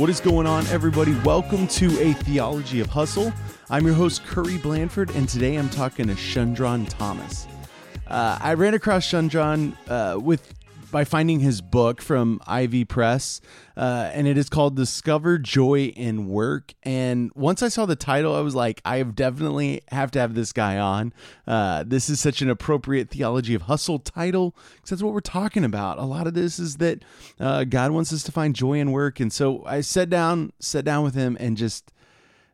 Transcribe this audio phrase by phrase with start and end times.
[0.00, 1.14] What is going on, everybody?
[1.26, 3.34] Welcome to a Theology of Hustle.
[3.68, 7.46] I'm your host, Curry Blandford, and today I'm talking to Shundrawn Thomas.
[8.06, 10.54] Uh, I ran across Shundrawn uh, with
[10.90, 13.40] by finding his book from Ivy Press,
[13.76, 18.34] uh, and it is called "Discover Joy in Work." And once I saw the title,
[18.34, 21.12] I was like, I have definitely have to have this guy on.
[21.46, 25.64] Uh, this is such an appropriate theology of hustle title because that's what we're talking
[25.64, 25.98] about.
[25.98, 27.04] A lot of this is that
[27.38, 30.84] uh, God wants us to find joy in work, and so I sat down, sat
[30.84, 31.92] down with him, and just.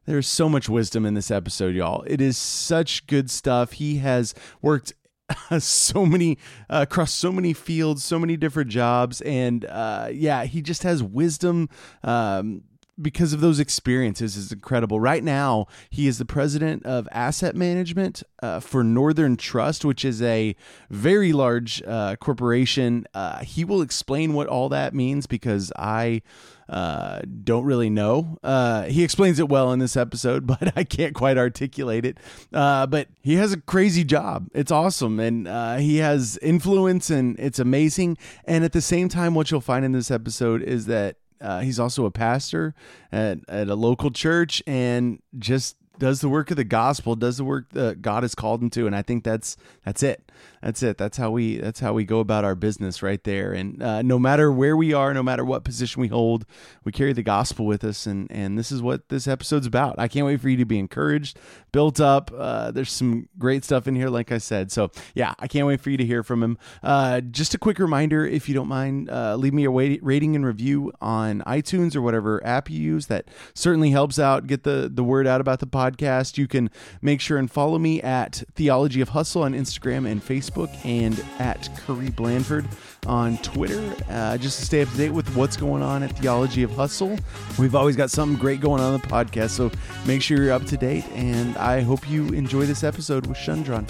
[0.08, 2.04] There's so much wisdom in this episode, y'all.
[2.06, 3.72] It is such good stuff.
[3.72, 4.92] He has worked
[5.58, 6.38] so many
[6.70, 11.02] uh, across so many fields, so many different jobs, and uh, yeah, he just has
[11.02, 11.68] wisdom.
[12.02, 12.62] Um,
[13.00, 14.98] because of those experiences is incredible.
[14.98, 20.22] Right now, he is the president of asset management uh, for Northern Trust, which is
[20.22, 20.56] a
[20.88, 23.06] very large uh, corporation.
[23.12, 26.22] Uh, he will explain what all that means because I
[26.68, 28.38] uh, don't really know.
[28.42, 32.18] Uh, he explains it well in this episode, but I can't quite articulate it.
[32.52, 34.48] Uh, but he has a crazy job.
[34.54, 35.20] It's awesome.
[35.20, 38.18] And uh, he has influence, and it's amazing.
[38.44, 41.78] And at the same time, what you'll find in this episode is that uh, he's
[41.78, 42.74] also a pastor
[43.12, 47.44] at, at a local church and just does the work of the gospel, does the
[47.44, 50.25] work that God has called him to, and I think that's that's it.
[50.62, 50.98] That's it.
[50.98, 53.52] That's how we that's how we go about our business right there.
[53.52, 56.44] And uh, no matter where we are, no matter what position we hold,
[56.84, 58.06] we carry the gospel with us.
[58.06, 59.96] And and this is what this episode's about.
[59.98, 61.38] I can't wait for you to be encouraged,
[61.72, 62.30] built up.
[62.36, 64.72] Uh, there's some great stuff in here, like I said.
[64.72, 66.58] So yeah, I can't wait for you to hear from him.
[66.82, 70.44] Uh, just a quick reminder, if you don't mind, uh, leave me a rating and
[70.44, 73.06] review on iTunes or whatever app you use.
[73.06, 74.46] That certainly helps out.
[74.46, 76.38] Get the the word out about the podcast.
[76.38, 76.70] You can
[77.00, 80.56] make sure and follow me at Theology of Hustle on Instagram and Facebook.
[80.56, 82.66] Facebook and at Curry Blandford
[83.06, 86.62] on Twitter, uh, just to stay up to date with what's going on at Theology
[86.62, 87.18] of Hustle.
[87.58, 89.70] We've always got something great going on, on the podcast, so
[90.06, 91.04] make sure you're up to date.
[91.14, 93.86] And I hope you enjoy this episode with Shundrawn.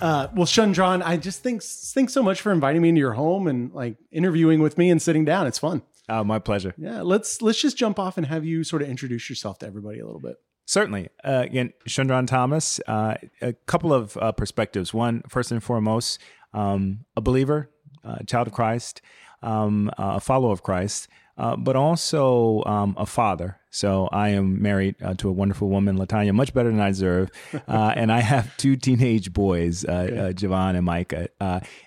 [0.00, 3.46] Uh, well, Shundrawn, I just think thanks so much for inviting me into your home
[3.46, 5.46] and like interviewing with me and sitting down.
[5.46, 5.82] It's fun.
[6.08, 6.74] Oh, my pleasure.
[6.78, 10.00] Yeah, let's let's just jump off and have you sort of introduce yourself to everybody
[10.00, 10.36] a little bit.
[10.70, 11.08] Certainly.
[11.24, 14.94] Uh, again, Shundrawn Thomas, uh, a couple of uh, perspectives.
[14.94, 16.20] One, first and foremost,
[16.54, 17.68] um, a believer,
[18.04, 19.02] a child of Christ,
[19.42, 23.58] um, a follower of Christ, uh, but also um, a father.
[23.70, 27.32] So I am married uh, to a wonderful woman, Latanya, much better than I deserve.
[27.66, 31.30] Uh, and I have two teenage boys, uh, Javon and Micah.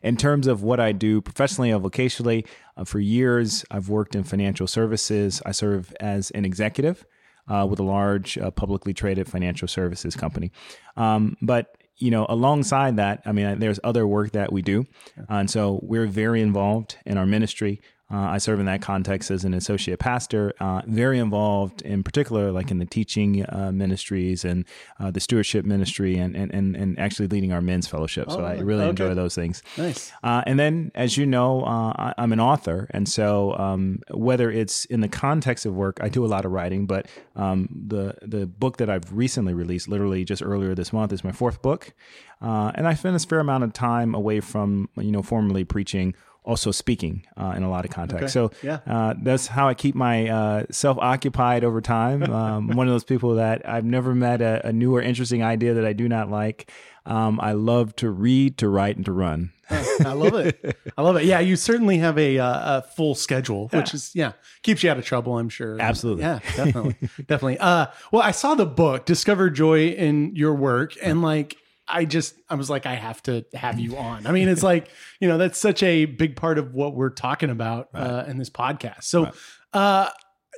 [0.01, 2.45] in terms of what I do professionally and vocationally,
[2.83, 5.41] for years, I've worked in financial services.
[5.45, 7.05] I serve as an executive
[7.47, 10.51] uh, with a large uh, publicly traded financial services company.
[10.95, 14.85] Um, but you know, alongside that, I mean, there's other work that we do,
[15.29, 17.81] and so we're very involved in our ministry.
[18.13, 22.51] Uh, I serve in that context as an associate pastor, uh, very involved in particular,
[22.51, 24.65] like in the teaching uh, ministries and
[24.99, 28.29] uh, the stewardship ministry, and, and and and actually leading our men's fellowship.
[28.29, 28.89] So oh, I really okay.
[28.91, 29.63] enjoy those things.
[29.79, 30.11] Nice.
[30.21, 34.51] Uh, and then, as you know, uh, I, am an author, and so um, whether
[34.51, 36.85] it's in the context of work, I do a lot of writing.
[36.85, 41.23] But um, the the book that I've recently released, literally just earlier this month, is
[41.23, 41.93] my fourth book,
[42.41, 46.13] and I spent a fair amount of time away from you know formally preaching
[46.45, 48.35] also speaking uh, in a lot of contexts.
[48.35, 48.55] Okay.
[48.55, 48.79] So yeah.
[48.85, 52.23] uh, that's how I keep my uh, self occupied over time.
[52.33, 55.75] Um, one of those people that I've never met a, a, new or interesting idea
[55.75, 56.71] that I do not like.
[57.05, 59.51] Um, I love to read, to write, and to run.
[59.69, 60.77] I love it.
[60.97, 61.25] I love it.
[61.25, 63.95] Yeah, you certainly have a, uh, a full schedule, which yeah.
[63.95, 64.31] is yeah
[64.63, 65.37] keeps you out of trouble.
[65.37, 65.79] I'm sure.
[65.79, 66.23] Absolutely.
[66.23, 66.95] Yeah, definitely,
[67.27, 67.59] definitely.
[67.59, 71.57] Uh, well, I saw the book, Discover Joy in Your Work, and like
[71.93, 74.25] I just I was like I have to have you on.
[74.25, 74.89] I mean, it's like
[75.21, 78.01] you know that's such a big part of what we're talking about right.
[78.01, 79.03] uh, in this podcast.
[79.03, 79.33] So, right.
[79.73, 80.09] uh,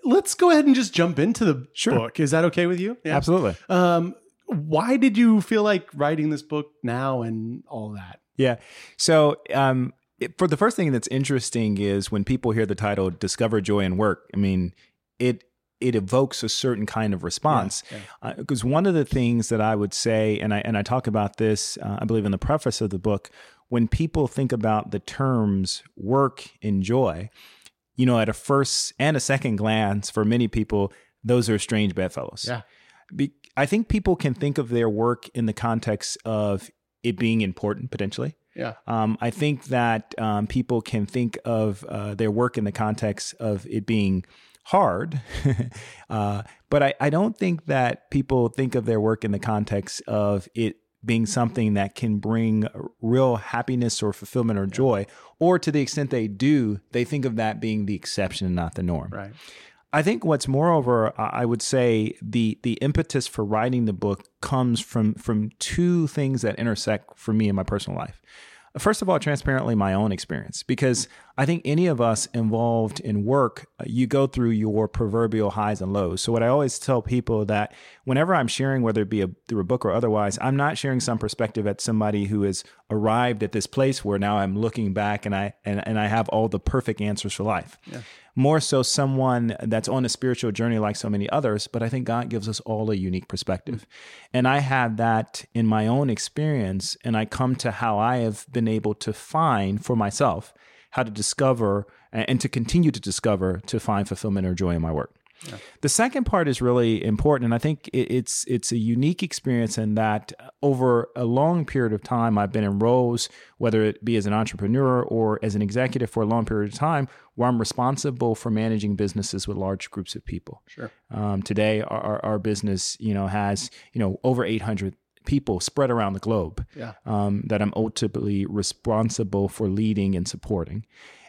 [0.06, 1.94] let's go ahead and just jump into the sure.
[1.94, 2.20] book.
[2.20, 2.98] Is that okay with you?
[3.04, 3.18] Yeah.
[3.18, 3.56] Absolutely.
[3.68, 4.16] Um,
[4.48, 8.22] why did you feel like writing this book now and all that?
[8.38, 8.58] Yeah.
[8.98, 13.10] So, um, it, for the first thing that's interesting is when people hear the title
[13.10, 14.74] "Discover Joy in Work." I mean,
[15.20, 15.44] it
[15.82, 17.84] it evokes a certain kind of response.
[17.84, 18.72] Because yeah, yeah.
[18.72, 21.38] uh, one of the things that I would say, and I and I talk about
[21.38, 23.30] this, uh, I believe in the preface of the book,
[23.70, 27.30] when people think about the terms work and joy,
[27.96, 30.94] you know, at a first and a second glance, for many people,
[31.24, 32.46] those are strange bedfellows.
[32.48, 32.62] Yeah.
[33.16, 36.70] Be- I think people can think of their work in the context of
[37.04, 38.36] it being important potentially.
[38.56, 38.74] Yeah.
[38.88, 43.34] Um, I think that um, people can think of uh, their work in the context
[43.40, 44.26] of it being
[44.66, 45.22] hard.
[46.10, 50.02] uh, but I, I don't think that people think of their work in the context
[50.08, 52.68] of it being something that can bring
[53.00, 55.06] real happiness or fulfillment or joy,
[55.40, 58.74] or to the extent they do, they think of that being the exception and not
[58.74, 59.12] the norm.
[59.12, 59.32] Right.
[59.94, 64.82] I think what's moreover, I would say the the impetus for writing the book comes
[64.82, 68.22] from from two things that intersect for me in my personal life.
[68.78, 73.26] First of all, transparently, my own experience, because I think any of us involved in
[73.26, 76.22] work, uh, you go through your proverbial highs and lows.
[76.22, 77.74] So, what I always tell people that
[78.06, 81.00] whenever I'm sharing, whether it be a, through a book or otherwise, I'm not sharing
[81.00, 85.26] some perspective at somebody who has arrived at this place where now I'm looking back
[85.26, 87.78] and I and, and I have all the perfect answers for life.
[87.86, 88.02] Yeah
[88.36, 92.06] more so someone that's on a spiritual journey like so many others, but I think
[92.06, 93.88] God gives us all a unique perspective.
[94.34, 98.46] And I had that in my own experience, and I come to how I have
[98.52, 100.54] been able to find for myself
[100.96, 104.94] how to discover and to continue to discover to find fulfillment or joy in my
[104.94, 105.14] work.
[105.46, 105.58] Yeah.
[105.82, 109.96] The second part is really important, and I think it's it's a unique experience in
[109.96, 110.32] that
[110.62, 113.28] over a long period of time, I've been in roles,
[113.58, 116.80] whether it be as an entrepreneur or as an executive for a long period of
[116.80, 120.64] time, where I'm responsible for managing businesses with large groups of people.
[120.68, 120.90] Sure.
[121.12, 126.14] Um, today, our, our business, you know, has you know over 800 people spread around
[126.14, 126.94] the globe yeah.
[127.06, 130.86] um, that I'm ultimately responsible for leading and supporting.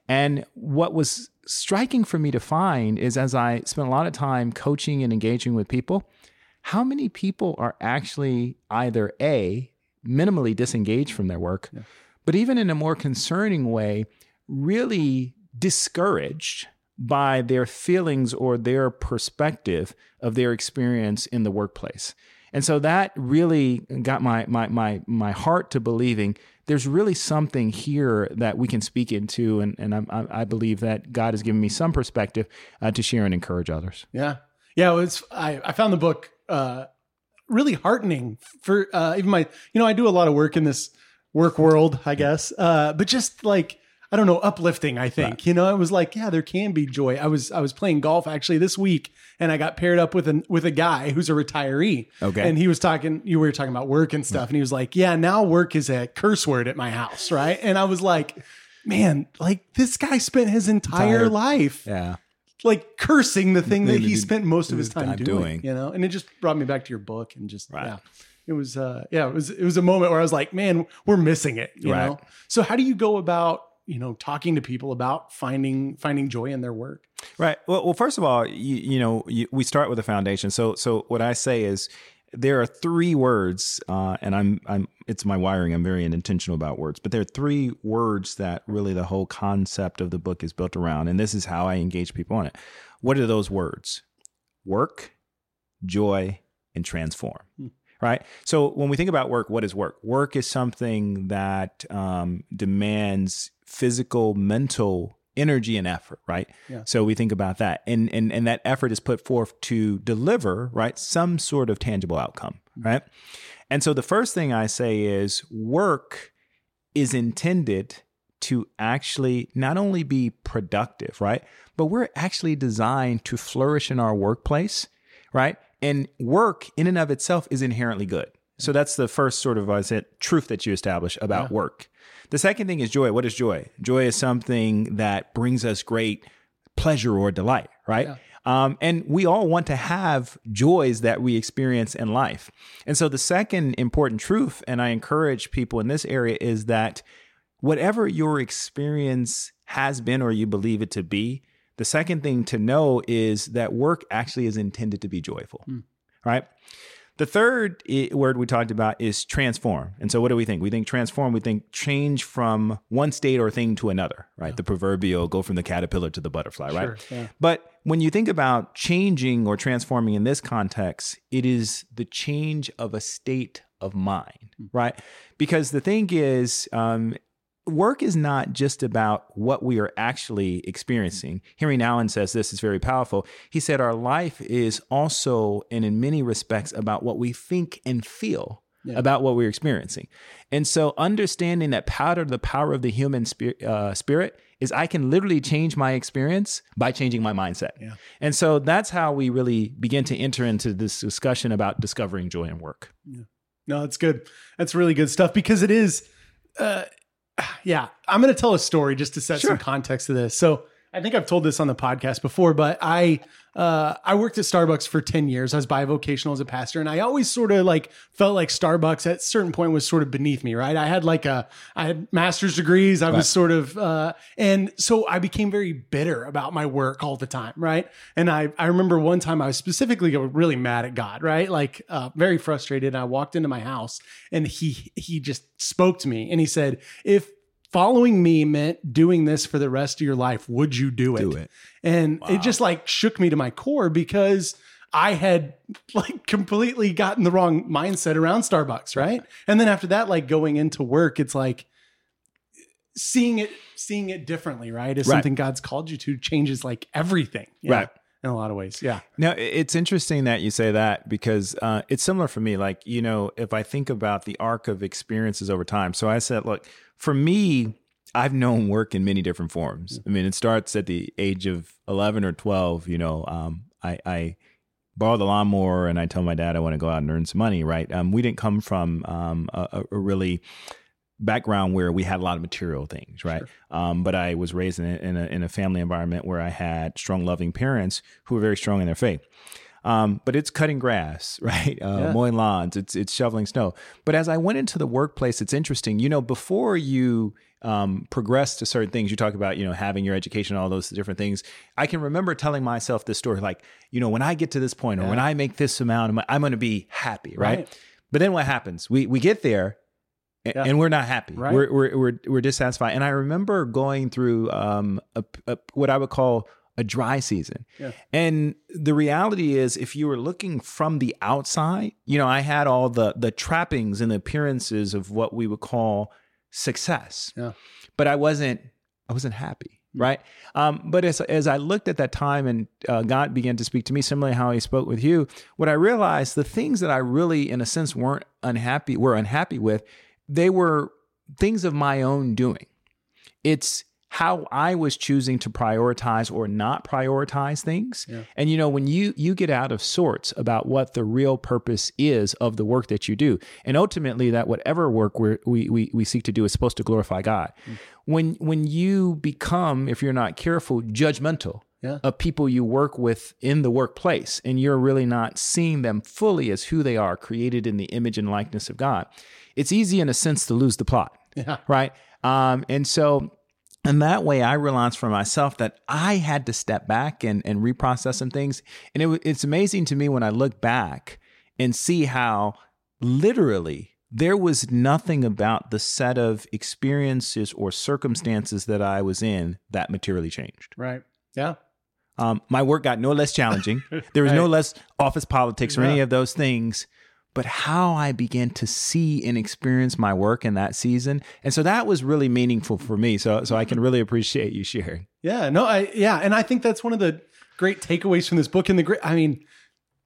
[0.08, 4.12] And what was striking for me to find is as I spent a lot of
[4.12, 6.04] time coaching and engaging with people,
[6.62, 9.70] how many people are actually either A,
[10.06, 11.82] minimally disengaged from their work, yeah.
[12.25, 14.04] but even in a more concerning way,
[14.48, 22.14] really discouraged by their feelings or their perspective of their experience in the workplace.
[22.52, 27.70] And so that really got my my my my heart to believing there's really something
[27.70, 31.60] here that we can speak into, and and I, I believe that God has given
[31.60, 32.46] me some perspective
[32.82, 34.06] uh, to share and encourage others.
[34.12, 34.37] Yeah,
[34.75, 34.93] yeah.
[34.93, 36.87] It was I I found the book uh,
[37.48, 40.64] really heartening for uh, even my you know I do a lot of work in
[40.64, 40.90] this
[41.32, 43.78] work world, I guess, uh, but just like
[44.17, 45.31] I don't know, uplifting, I think.
[45.31, 45.47] Right.
[45.47, 47.17] You know, it was like, yeah, there can be joy.
[47.17, 50.27] I was I was playing golf actually this week and I got paired up with
[50.27, 52.09] a with a guy who's a retiree.
[52.23, 52.49] Okay.
[52.49, 54.97] And he was talking you were talking about work and stuff and he was like,
[54.97, 58.43] "Yeah, now work is a curse word at my house, right?" And I was like,
[58.87, 61.33] "Man, like this guy spent his entire Tired.
[61.33, 62.17] life Yeah.
[62.65, 65.91] like cursing the thing that he spent most of his time doing, doing, you know?"
[65.93, 67.85] And it just brought me back to your book and just right.
[67.85, 67.97] yeah
[68.47, 70.87] it was uh yeah it was it was a moment where i was like man
[71.05, 72.07] we're missing it you right.
[72.07, 76.29] know so how do you go about you know talking to people about finding finding
[76.29, 77.05] joy in their work.
[77.38, 77.56] Right.
[77.67, 80.50] Well, well first of all you, you know you, we start with a foundation.
[80.50, 81.88] So so what i say is
[82.33, 85.73] there are three words uh, and i'm i'm it's my wiring.
[85.73, 90.00] I'm very intentional about words but there are three words that really the whole concept
[90.00, 92.56] of the book is built around and this is how i engage people on it.
[93.00, 94.03] What are those words?
[94.65, 95.12] Work
[95.85, 96.41] joy
[96.75, 97.69] and transform hmm.
[98.03, 98.23] right?
[98.44, 99.97] So when we think about work, what is work?
[100.03, 106.49] Work is something that um, demands physical, mental energy and effort, right?
[106.69, 106.83] Yeah.
[106.87, 107.83] So we think about that.
[107.87, 112.19] And, and and that effort is put forth to deliver, right, some sort of tangible
[112.19, 112.89] outcome, mm-hmm.
[112.89, 113.03] right?
[113.71, 116.33] And so the first thing I say is work
[116.95, 118.03] is intended
[118.41, 121.43] to actually not only be productive, right?
[121.77, 124.87] But we're actually designed to flourish in our workplace,
[125.33, 125.57] right?
[125.83, 128.31] And work in and of itself is inherently good.
[128.58, 131.55] So that's the first sort of I said truth that you establish about yeah.
[131.55, 131.91] work.
[132.31, 133.13] The second thing is joy.
[133.13, 133.69] What is joy?
[133.81, 136.25] Joy is something that brings us great
[136.77, 138.09] pleasure or delight, right?
[138.09, 138.17] Yeah.
[138.45, 142.51] Um, and we all want to have joys that we experience in life.
[142.87, 147.03] And so the second important truth, and I encourage people in this area, is that
[147.61, 151.43] whatever your experience has been or you believe it to be,
[151.77, 155.83] the second thing to know is that work actually is intended to be joyful, mm.
[156.25, 156.45] right?
[157.19, 157.82] The third
[158.13, 159.94] word we talked about is transform.
[160.01, 160.63] And so, what do we think?
[160.63, 164.49] We think transform, we think change from one state or thing to another, right?
[164.49, 164.56] Yeah.
[164.56, 167.06] The proverbial go from the caterpillar to the butterfly, sure, right?
[167.11, 167.29] Yeah.
[167.41, 172.70] But when you think about changing or transforming in this context, it is the change
[172.79, 174.69] of a state of mind, mm.
[174.73, 174.99] right?
[175.39, 177.15] Because the thing is, um,
[177.67, 181.43] work is not just about what we are actually experiencing.
[181.61, 183.27] Henri Nouwen says this is very powerful.
[183.51, 188.05] He said, Our life is also, and in many respects, about what we think and
[188.05, 188.63] feel.
[188.85, 189.01] Yeah.
[189.01, 190.06] About what we're experiencing.
[190.53, 194.87] And so, understanding that powder, the power of the human spirit, uh, spirit is I
[194.87, 197.70] can literally change my experience by changing my mindset.
[197.81, 197.94] Yeah.
[198.20, 202.44] And so, that's how we really begin to enter into this discussion about discovering joy
[202.44, 202.94] in work.
[203.05, 203.23] Yeah.
[203.67, 204.29] No, that's good.
[204.56, 206.08] That's really good stuff because it is.
[206.56, 206.85] Uh,
[207.64, 209.50] yeah, I'm going to tell a story just to set sure.
[209.50, 210.36] some context to this.
[210.36, 210.64] So
[210.96, 213.20] I think I've told this on the podcast before, but I
[213.55, 215.53] uh, I worked at Starbucks for ten years.
[215.53, 219.06] I was bivocational as a pastor, and I always sort of like felt like Starbucks
[219.06, 220.55] at a certain point was sort of beneath me.
[220.55, 220.74] Right?
[220.74, 223.03] I had like a I had master's degrees.
[223.03, 227.17] I was sort of uh, and so I became very bitter about my work all
[227.17, 227.53] the time.
[227.58, 227.91] Right?
[228.17, 231.22] And I I remember one time I was specifically really mad at God.
[231.22, 231.50] Right?
[231.50, 232.94] Like uh, very frustrated.
[232.94, 234.00] And I walked into my house
[234.32, 237.31] and he he just spoke to me and he said, if
[237.73, 241.20] following me meant doing this for the rest of your life, would you do it?
[241.20, 241.51] Do it.
[241.82, 244.56] And it just like shook me to my core because
[244.93, 245.55] I had
[245.94, 249.23] like completely gotten the wrong mindset around Starbucks, right?
[249.46, 251.67] And then after that, like going into work, it's like
[252.96, 254.96] seeing it seeing it differently, right?
[254.96, 255.17] Is Right.
[255.17, 257.49] something God's called you to changes like everything.
[257.63, 257.89] Yeah, Right.
[258.27, 258.83] In a lot of ways.
[258.83, 259.01] Yeah.
[259.17, 262.56] Now, it's interesting that you say that because uh, it's similar for me.
[262.56, 266.19] Like, you know, if I think about the arc of experiences over time, so I
[266.19, 266.67] said, look,
[266.97, 267.75] for me,
[268.17, 270.01] I've known work in many different forms.
[270.05, 272.89] I mean, it starts at the age of 11 or 12.
[272.89, 274.37] You know, um, I, I
[274.97, 277.27] borrow the lawnmower and I tell my dad I want to go out and earn
[277.27, 277.91] some money, right?
[277.93, 280.41] Um, we didn't come from um, a- a really
[281.19, 283.43] background where we had a lot of material things, right?
[283.70, 286.51] Um, but I was raised in a, in, a, in a family environment where I
[286.51, 289.23] had strong, loving parents who were very strong in their faith.
[289.85, 291.79] Um, but it's cutting grass, right?
[291.81, 292.13] Uh, Yeah.
[292.13, 292.77] Mowing lawns.
[292.77, 293.75] It's it's shoveling snow.
[294.05, 296.01] But as I went into the workplace, it's interesting.
[296.01, 300.05] You know, before you um, progress to certain things, you talk about you know having
[300.05, 301.44] your education, all those different things.
[301.77, 304.75] I can remember telling myself this story, like you know, when I get to this
[304.75, 307.61] point or when I make this amount, I'm, I'm going to be happy, right?
[307.61, 307.81] Right.
[308.11, 308.91] But then what happens?
[308.91, 309.77] We we get there.
[310.55, 310.65] Yeah.
[310.65, 311.34] And we're not happy.
[311.34, 311.53] Right.
[311.53, 312.94] We're, we're we're we're dissatisfied.
[312.94, 316.48] And I remember going through um a, a, what I would call
[316.79, 317.65] a dry season.
[317.79, 317.93] Yeah.
[318.12, 322.67] And the reality is, if you were looking from the outside, you know, I had
[322.67, 326.12] all the the trappings and the appearances of what we would call
[326.50, 327.32] success.
[327.36, 327.53] Yeah.
[327.96, 328.60] But I wasn't
[329.08, 329.81] I wasn't happy.
[329.94, 330.20] Right.
[330.55, 333.86] Um, but as as I looked at that time and uh, God began to speak
[333.86, 335.26] to me, similarly how He spoke with you,
[335.56, 339.58] what I realized the things that I really, in a sense, weren't unhappy were unhappy
[339.58, 339.82] with,
[340.29, 340.93] they were
[341.39, 342.67] things of my own doing.
[343.45, 348.06] It's how I was choosing to prioritize or not prioritize things.
[348.09, 348.23] Yeah.
[348.37, 351.93] And you know, when you you get out of sorts about what the real purpose
[351.99, 355.91] is of the work that you do, and ultimately that whatever work we're, we we
[355.93, 357.53] we seek to do is supposed to glorify God.
[357.69, 357.79] Mm.
[358.06, 361.99] When when you become, if you're not careful, judgmental Yeah.
[362.03, 366.51] of people you work with in the workplace, and you're really not seeing them fully
[366.51, 369.06] as who they are, created in the image and likeness of God,
[369.56, 371.56] it's easy in a sense to lose the plot Yeah.
[371.67, 371.93] right?
[372.22, 373.32] Um, and so,
[373.84, 377.60] and that way, I realized for myself that I had to step back and and
[377.63, 378.63] reprocess some things.
[378.94, 381.19] And it, it's amazing to me when I look back
[381.58, 382.55] and see how
[383.01, 389.58] literally there was nothing about the set of experiences or circumstances that I was in
[389.70, 390.75] that materially changed.
[390.77, 391.03] Right.
[391.36, 391.55] Yeah.
[392.19, 393.82] Um, my work got no less challenging.
[394.15, 396.86] There was no less office politics or any of those things.
[397.36, 401.62] But how I began to see and experience my work in that season, and so
[401.62, 403.19] that was really meaningful for me.
[403.19, 405.06] So, so I can really appreciate you sharing.
[405.20, 407.20] Yeah, no, I yeah, and I think that's one of the
[407.58, 408.70] great takeaways from this book.
[408.70, 409.44] And the great, I mean,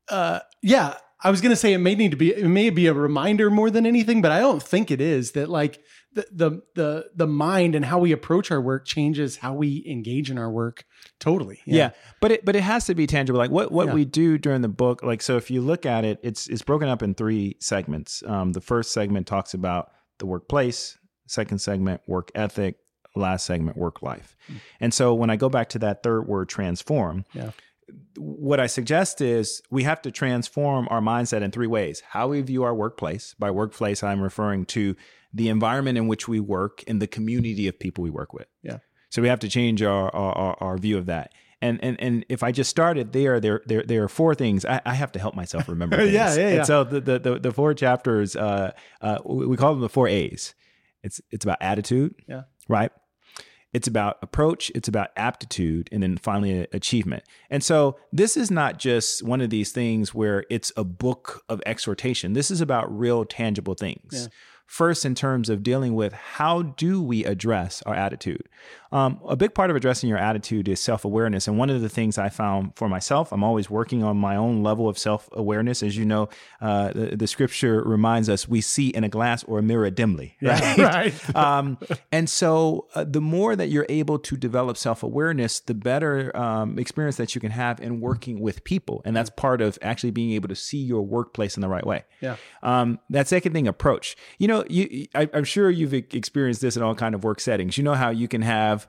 [0.09, 2.95] uh, yeah, I was gonna say it may need to be, it may be a
[2.95, 5.31] reminder more than anything, but I don't think it is.
[5.31, 5.81] That like
[6.13, 10.31] the the the the mind and how we approach our work changes how we engage
[10.31, 10.85] in our work
[11.21, 11.61] totally.
[11.65, 11.91] Yeah.
[12.21, 13.39] but it but it has to be tangible.
[13.39, 13.95] Like what what Yeah.
[13.95, 15.03] we do during the book.
[15.03, 18.23] Like so, if you look at it, it's it's broken up in three segments.
[18.27, 20.99] Um, the first segment talks about the workplace.
[21.27, 22.77] Second segment, work ethic.
[23.17, 24.37] Last segment, work life.
[24.81, 27.25] And so when I go back to that third word, transform.
[27.35, 27.51] Yeah.
[28.17, 32.03] What I suggest is we have to transform our mindset in three ways.
[32.09, 33.35] How we view our workplace.
[33.39, 34.97] By workplace, I'm referring to
[35.33, 38.47] the environment in which we work and the community of people we work with.
[38.63, 38.79] Yeah.
[39.11, 41.33] So we have to change our our, our, view of that.
[41.63, 44.81] And, and and if I just started there, there there there are four things I,
[44.87, 45.97] I have to help myself remember.
[46.05, 46.57] Yeah, yeah, yeah.
[46.57, 49.89] And so the the the, the four chapters, uh, uh, we we call them the
[49.89, 50.55] four A's.
[51.03, 52.15] It's it's about attitude.
[52.29, 52.43] Yeah.
[52.69, 52.93] Right.
[53.73, 57.23] It's about approach, it's about aptitude, and then finally achievement.
[57.51, 61.63] And so this is not just one of these things where it's a book of
[61.65, 62.33] exhortation.
[62.33, 64.13] This is about real tangible things.
[64.13, 64.27] Yeah.
[64.67, 68.49] First, in terms of dealing with how do we address our attitude?
[68.93, 71.47] Um, a big part of addressing your attitude is self awareness.
[71.47, 74.63] And one of the things I found for myself, I'm always working on my own
[74.63, 75.83] level of self awareness.
[75.83, 76.29] As you know,
[76.61, 80.37] uh, the, the scripture reminds us we see in a glass or a mirror dimly,
[80.43, 80.79] right?
[80.79, 81.37] right.
[81.37, 81.79] um,
[82.11, 86.79] and so, uh, the more that you're able to develop self awareness, the better um,
[86.79, 89.03] experience that you can have in working with people.
[89.05, 92.05] And that's part of actually being able to see your workplace in the right way.
[92.21, 92.37] Yeah.
[92.63, 94.17] Um, that second thing, approach.
[94.39, 97.79] You know, you I, I'm sure you've experienced this in all kind of work settings.
[97.79, 98.80] You know how you can have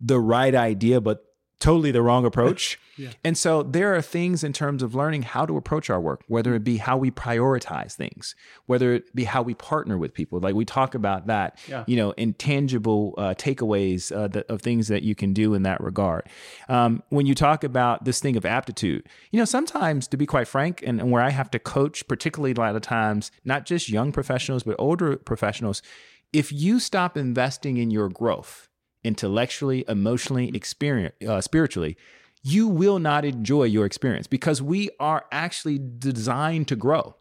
[0.00, 1.24] the right idea, but
[1.60, 2.78] totally the wrong approach.
[2.98, 3.08] Yeah.
[3.24, 6.54] And so there are things in terms of learning how to approach our work, whether
[6.54, 8.34] it be how we prioritize things,
[8.66, 10.40] whether it be how we partner with people.
[10.40, 11.84] Like we talk about that, Yeah.
[11.86, 15.80] you know, intangible uh, takeaways uh, that, of things that you can do in that
[15.80, 16.28] regard.
[16.68, 20.46] Um, when you talk about this thing of aptitude, you know, sometimes to be quite
[20.46, 23.88] frank, and, and where I have to coach, particularly a lot of times, not just
[23.88, 25.80] young professionals, but older professionals,
[26.34, 28.68] if you stop investing in your growth,
[29.04, 31.96] intellectually, emotionally, experience, uh, spiritually,
[32.42, 37.14] you will not enjoy your experience because we are actually designed to grow.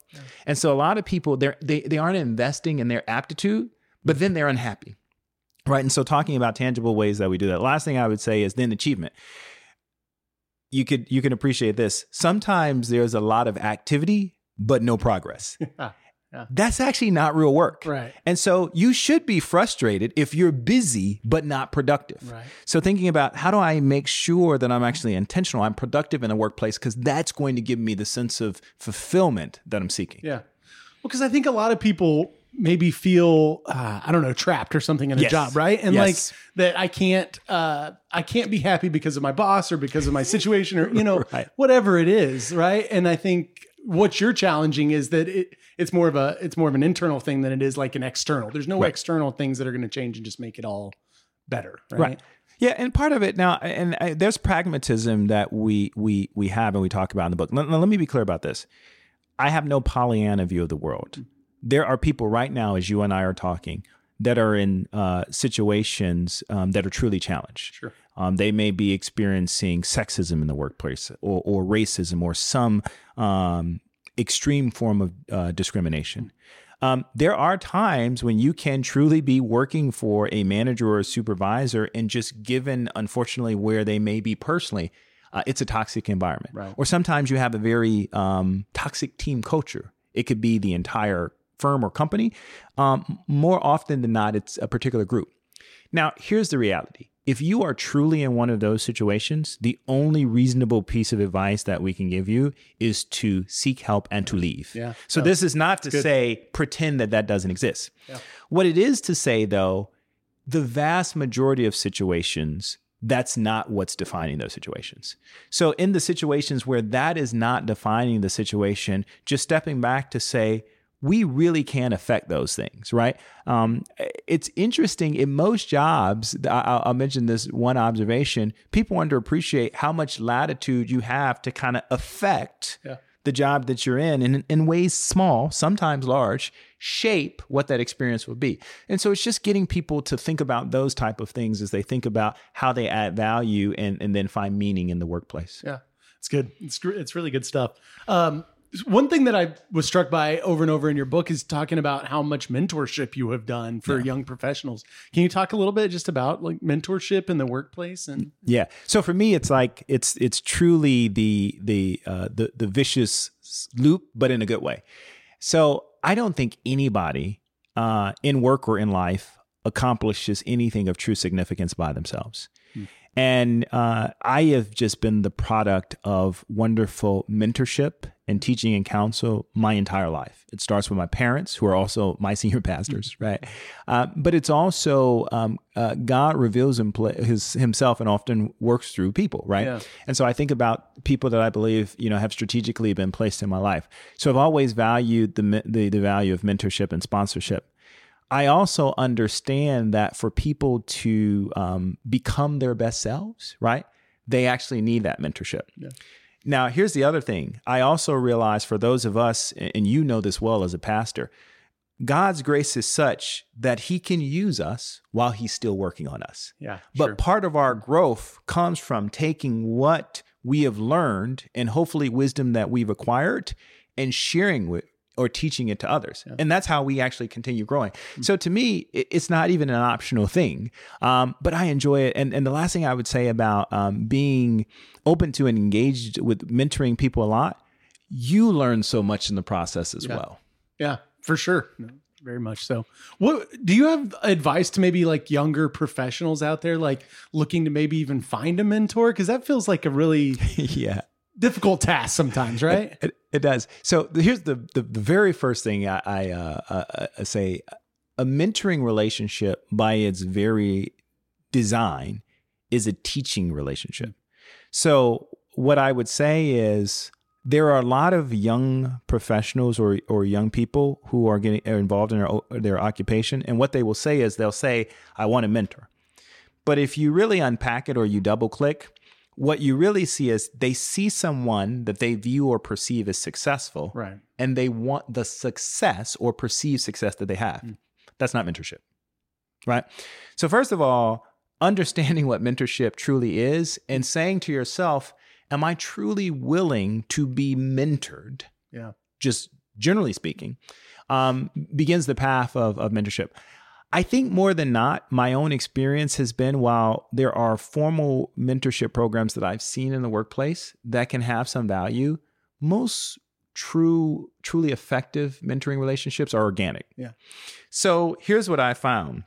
[0.46, 3.70] And so a lot of people they're, they they aren't investing in their aptitude,
[4.04, 4.96] but then they're unhappy.
[5.68, 5.80] Right.
[5.80, 7.62] And so talking about tangible ways that we do that.
[7.62, 9.14] Last thing I would say is then achievement.
[10.72, 12.06] You could you can appreciate this.
[12.12, 15.58] Sometimes there's a lot of activity but no progress.
[16.34, 16.46] Yeah.
[16.50, 17.84] That's actually not real work.
[17.86, 18.14] Right.
[18.26, 22.32] And so you should be frustrated if you're busy but not productive.
[22.32, 22.46] Right.
[22.66, 26.30] So thinking about how do I make sure that I'm actually intentional, I'm productive in
[26.30, 30.22] the workplace because that's going to give me the sense of fulfillment that I'm seeking.
[30.24, 30.36] Yeah.
[30.40, 34.76] Well, because I think a lot of people maybe feel uh, I don't know trapped
[34.76, 35.32] or something in a Yes.
[35.32, 35.80] job, right?
[35.82, 36.32] And Yes.
[36.32, 40.06] like that I can't uh, I can't be happy because of my boss or because
[40.08, 41.48] of my situation or you know Right.
[41.56, 42.88] whatever it is, right?
[42.92, 46.70] And I think what you're challenging is that it it's more of a it's more
[46.70, 48.50] of an internal thing than it is like an external.
[48.50, 48.90] There's no Right.
[48.90, 50.94] external things that are going to change and just make it all
[51.50, 52.00] better, right?
[52.00, 52.20] Right.
[52.60, 56.76] Yeah, and part of it now, and uh, there's pragmatism that we we we have
[56.76, 57.50] and we talk about in the book.
[57.52, 58.68] Let, let me be clear about this.
[59.40, 61.26] I have no Pollyanna view of the world.
[61.64, 63.84] There are people right now, as you and I are talking,
[64.20, 67.76] that are in uh, situations um, that are truly challenged.
[67.76, 67.94] Sure.
[68.16, 72.84] Um, they may be experiencing sexism in the workplace, or, or racism, or some
[73.18, 73.80] um,
[74.22, 76.32] extreme form of uh, discrimination.
[76.82, 81.04] Um, there are times when you can truly be working for a manager or a
[81.04, 84.92] supervisor, and just given, unfortunately, where they may be personally,
[85.32, 86.56] uh, it's a toxic environment.
[86.56, 86.74] Right.
[86.78, 89.94] Or sometimes you have a very um, toxic team culture.
[90.14, 92.34] It could be the entire firm or company.
[92.78, 95.30] Um, more often than not, it's a particular group.
[95.92, 97.11] Now, here's the reality.
[97.26, 101.64] If you are truly in one of those situations, the only reasonable piece of advice
[101.64, 104.74] that we can give you is to seek help and to leave.
[104.74, 104.94] Yeah.
[105.08, 107.92] So this is not to say pretend that that doesn't exist.
[108.50, 109.90] What it is to say though,
[110.48, 115.16] the vast majority of situations that's not what's defining those situations.
[115.50, 120.20] So in the situations where that is not defining the situation, just stepping back to
[120.20, 120.66] say
[121.02, 123.18] we really can affect those things, right?
[123.48, 123.84] Um,
[124.28, 126.36] it's interesting in most jobs.
[126.48, 131.52] I- I'll, I'll mention this one observation: people underappreciate how much latitude you have to
[131.52, 132.98] kind of affect Yeah.
[133.24, 138.28] the job that you're in, and in ways small, sometimes large, shape what that experience
[138.28, 138.60] will be.
[138.90, 141.82] And so it's just getting people to think about those type of things as they
[141.84, 145.62] think about how they add value and, and then find meaning in the workplace.
[145.66, 145.80] Yeah,
[146.20, 146.52] it's good.
[146.60, 147.72] It's it's really good stuff.
[148.08, 148.46] Um,
[148.86, 151.78] one thing that I was struck by over and over in your book is talking
[151.78, 154.84] about how much mentorship you have done for young professionals.
[155.14, 158.66] Can you talk a little bit just about like mentorship in the workplace and Yeah.
[158.88, 163.32] So for me, it's like it's it's truly the the uh, the the vicious
[163.76, 164.84] loop, but in a good way.
[165.40, 167.42] So I don't think anybody
[167.76, 172.50] uh, in work or in life accomplishes anything of true significance by themselves.
[173.16, 179.48] And uh, I have just been the product of wonderful mentorship and teaching and counsel
[179.54, 180.46] my entire life.
[180.54, 183.44] It starts with my parents, who are also my senior pastors, right?
[183.88, 186.80] Uh, but it's also um, uh, God reveals
[187.18, 189.66] his, himself and often works through people, right?
[189.66, 189.80] Yeah.
[190.08, 193.44] And so I think about people that I believe you know have strategically been placed
[193.44, 193.90] in my life.
[194.18, 197.68] So I've always valued the the, the value of mentorship and sponsorship.
[198.32, 203.86] I also understand that for people to um, become their best selves, right?
[204.28, 205.64] They actually need that mentorship.
[206.46, 207.60] Now, here's the other thing.
[207.68, 211.30] I also realize for those of us, and you know this well as a pastor,
[212.04, 216.54] God's grace is such that He can use us while He's still working on us.
[216.58, 222.10] yeah, But part of our growth comes from taking what we have learned and hopefully
[222.10, 223.54] wisdom that we've acquired
[223.98, 224.86] and sharing with
[225.22, 226.26] or teaching it to others.
[226.40, 227.92] And that's how we actually continue growing.
[228.22, 232.14] So to me, it's not even an optional thing, um, but I enjoy it.
[232.16, 234.66] And, and the last thing I would say about um, being
[235.06, 237.62] open to and engaged with mentoring people a lot,
[238.10, 240.40] you learn so much in the process as well.
[240.80, 241.70] yeah, for sure.
[241.78, 241.90] No,
[242.22, 242.86] very much so.
[243.18, 247.72] What do you have advice to maybe like younger professionals out there, like looking to
[247.72, 249.12] maybe even find a mentor?
[249.12, 251.02] Because that feels like a really yeah.
[251.38, 252.98] Difficult task sometimes, right?
[253.02, 253.68] It, it does.
[253.84, 257.62] So here's the the, the very first thing I, I uh, uh, uh, say:
[258.18, 260.94] a mentoring relationship, by its very
[261.52, 262.22] design,
[262.70, 264.14] is a teaching relationship.
[264.72, 267.12] So what I would say is
[267.44, 271.80] there are a lot of young professionals or or young people who are getting are
[271.80, 275.46] involved in their their occupation, and what they will say is they'll say, "I want
[275.46, 275.90] a mentor."
[276.64, 278.90] But if you really unpack it or you double click,
[279.36, 283.92] what you really see is they see someone that they view or perceive as successful,
[283.96, 284.20] Right.
[284.38, 287.64] and they want the success or perceived success that they have.
[288.20, 288.80] That's not mentorship,
[289.66, 289.84] right?
[290.36, 291.26] So, first of all,
[291.62, 295.14] understanding what mentorship truly is and saying to yourself,
[295.50, 298.44] Am I truly willing to be mentored?
[298.72, 298.92] Yeah.
[299.20, 300.56] Just generally speaking,
[301.10, 303.32] um, begins the path of, of mentorship.
[303.94, 308.94] I think more than not, my own experience has been while there are formal mentorship
[308.94, 312.18] programs that I've seen in the workplace that can have some value,
[312.62, 313.20] most
[313.54, 316.86] true, truly effective mentoring relationships are organic.
[316.96, 317.12] Yeah.
[317.70, 319.24] So here's what I found.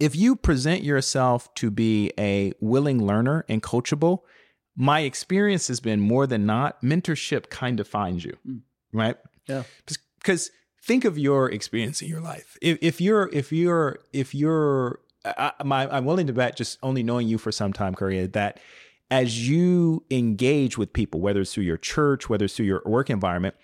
[0.00, 4.20] If you present yourself to be a willing learner and coachable,
[4.74, 8.62] my experience has been more than not, mentorship kind of finds you, mm.
[8.92, 9.16] right?
[9.46, 9.64] Yeah.
[10.18, 10.50] Because
[10.82, 12.58] think of your experience in your life.
[12.60, 17.28] If, if you're, if you're, if you're, I, I'm willing to bet, just only knowing
[17.28, 18.58] you for some time, Curry, that
[19.10, 23.10] as you engage with people, whether it's through your church, whether it's through your work
[23.10, 23.54] environment,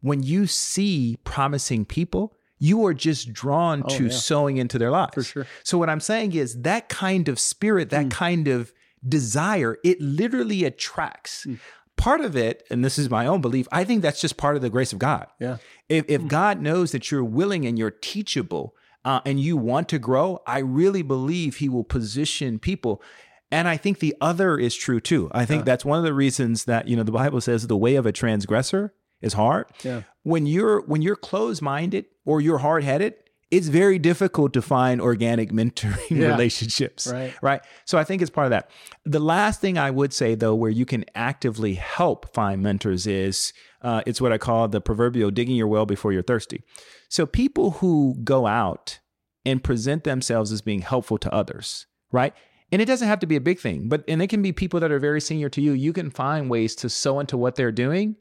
[0.00, 4.10] when you see promising people, you are just drawn oh, to yeah.
[4.10, 5.14] sowing into their lives.
[5.14, 5.46] For sure.
[5.64, 8.10] So what I'm saying is that kind of spirit, that mm.
[8.10, 8.72] kind of
[9.06, 11.46] desire, it literally attracts.
[11.46, 11.58] Mm.
[11.98, 14.62] Part of it, and this is my own belief, I think that's just part of
[14.62, 15.26] the grace of God.
[15.38, 15.58] Yeah.
[15.88, 19.98] If, if God knows that you're willing and you're teachable uh, and you want to
[19.98, 23.02] grow, I really believe He will position people.
[23.50, 25.30] And I think the other is true too.
[25.32, 27.96] I think that's one of the reasons that you know the Bible says the way
[27.96, 29.66] of a transgressor is hard.
[29.82, 30.02] Yeah.
[30.22, 33.14] When you're when you're closed minded or you're hard headed,
[33.50, 36.28] it's very difficult to find organic mentoring Yeah.
[36.28, 37.06] relationships.
[37.06, 37.34] Right.
[37.42, 37.60] Right.
[37.86, 38.70] So I think it's part of that.
[39.04, 43.52] The last thing I would say though, where you can actively help find mentors is
[43.82, 46.62] uh, it's what I call the proverbial digging your well before you're thirsty.
[47.08, 48.98] So people who go out
[49.46, 52.34] and present themselves as being helpful to others, right?
[52.70, 54.78] And it doesn't have to be a big thing, but and it can be people
[54.80, 55.72] that are very senior to you.
[55.72, 58.16] You can find ways to sow into what they're doing.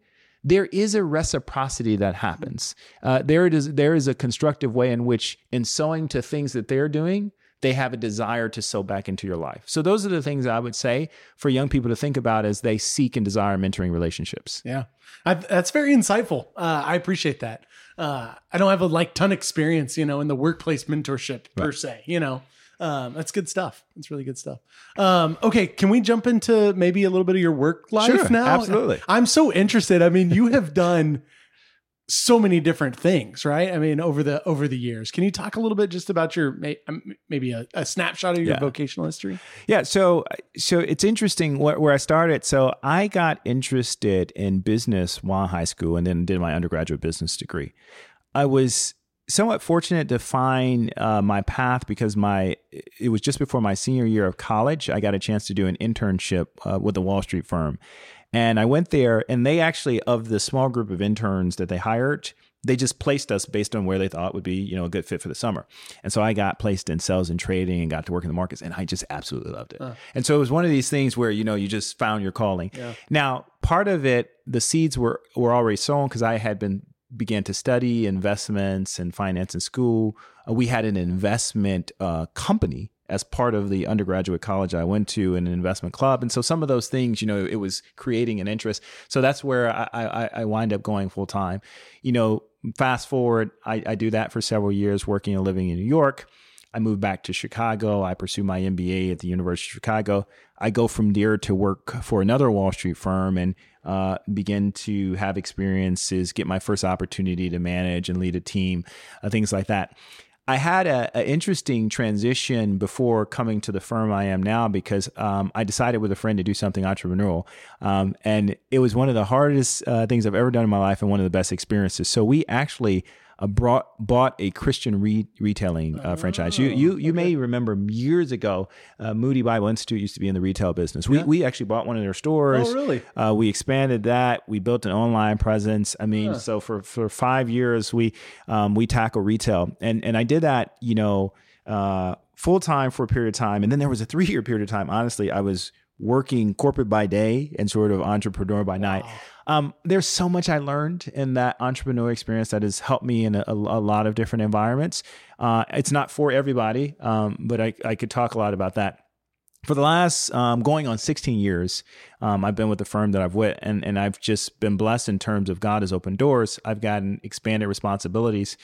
[0.48, 2.74] There is a reciprocity that happens.
[3.04, 3.74] Uh, there it is.
[3.74, 7.74] There is a constructive way in which, in sowing to things that they're doing, they
[7.74, 9.64] have a desire to sow back into your life.
[9.66, 12.62] So those are the things I would say for young people to think about as
[12.62, 14.62] they seek and desire mentoring relationships.
[14.64, 14.86] Yeah,
[15.26, 16.48] I, that's very insightful.
[16.56, 17.66] Uh, I appreciate that.
[17.98, 21.74] Uh, I don't have a like ton experience, you know, in the workplace mentorship per
[21.74, 22.04] se.
[22.06, 22.44] You know,
[22.80, 23.84] um, that's good stuff.
[23.96, 24.60] That's really good stuff.
[24.98, 28.30] Um, okay, can we jump into maybe a little bit of your work life Sure,
[28.30, 28.46] now?
[28.48, 29.02] absolutely.
[29.08, 30.02] I'm so interested.
[30.02, 31.24] I mean, you have done
[32.10, 33.74] so many different things, right?
[33.74, 35.12] I mean, over the over the years.
[35.12, 38.46] Can you talk a little bit just about your um, maybe a, a snapshot of
[38.46, 38.60] your Yeah.
[38.62, 39.38] vocational history?
[39.68, 40.24] Yeah, so
[40.56, 42.46] so it's interesting where, where I started.
[42.46, 47.36] So I got interested in business while high school, and then did my undergraduate business
[47.36, 47.74] degree.
[48.34, 48.94] I was
[49.30, 52.56] somewhat fortunate to find uh, my path because my
[53.00, 54.90] it was just before my senior year of college.
[54.90, 57.80] I got a chance to do an internship uh, with a Wall Street firm,
[58.34, 61.78] and I went there, and they actually of the small group of interns that they
[61.78, 62.32] hired.
[62.64, 65.06] They just placed us based on where they thought would be, you know, a good
[65.06, 65.66] fit for the summer.
[66.04, 68.34] And so I got placed in sales and trading and got to work in the
[68.34, 69.80] markets and I just absolutely loved it.
[70.16, 72.34] And so it was one of these things where, you know, you just found your
[72.34, 72.72] calling.
[73.10, 76.82] Now, part of it, the seeds were were already sown because I had been
[77.16, 80.18] began to study investments and finance in school.
[80.48, 85.08] Uh, we had an investment uh, company as part of the undergraduate college I went
[85.10, 87.82] to, in an investment club, and so some of those things, you know, it was
[87.96, 88.84] creating an interest.
[89.08, 91.62] So that's where I I, I wind up going full time.
[92.02, 92.44] You know,
[92.78, 96.30] fast forward, I, I do that for several years, working and living in New York.
[96.78, 98.04] I move back to Chicago.
[98.04, 100.28] I pursue my MBA at the University of Chicago.
[100.60, 105.16] I go from there to work for another Wall Street firm and uh, begin to
[105.16, 108.86] have experiences, get my first opportunity to manage and lead a team,
[109.24, 109.98] uh, things like that.
[110.48, 115.10] I had a, a interesting transition before coming to the firm I am now because
[115.18, 117.48] um, I decided with a friend to do something entrepreneurial,
[117.82, 120.78] um, and it was one of the hardest uh, things I've ever done in my
[120.78, 122.08] life and one of the best experiences.
[122.08, 123.04] So we actually
[123.40, 126.58] uh, brought bought a Christian re- retailing uh, franchise.
[126.58, 128.70] You you you may remember years ago,
[129.00, 131.08] uh, Moody Bible Institute used to be in the retail business.
[131.08, 132.68] We we actually bought one of their stores.
[132.70, 133.02] Oh, really?
[133.16, 134.44] Uh, we expanded that.
[134.48, 135.96] We built an online presence.
[136.00, 138.14] I mean, so for for five years we
[138.48, 140.76] um, we tackle retail, and and I did that.
[140.82, 141.34] You know.
[141.66, 144.42] Uh, full time for a period of time, and then there was a three year
[144.42, 144.90] period of time.
[144.90, 149.04] Honestly, I was working corporate by day and sort of entrepreneur by night.
[149.48, 153.34] Um, there's so much I learned in that entrepreneur experience that has helped me in
[153.34, 155.04] a, a lot of different environments.
[155.40, 159.00] Uh, it's not for everybody, um, but I, I could talk a lot about that.
[159.66, 161.84] for the last um, going on 16 years,
[162.22, 165.08] um, I've been with the firm that I've with, and, and I've just been blessed
[165.08, 166.60] in terms of God has opened doors.
[166.66, 168.58] I've gotten expanded responsibilities.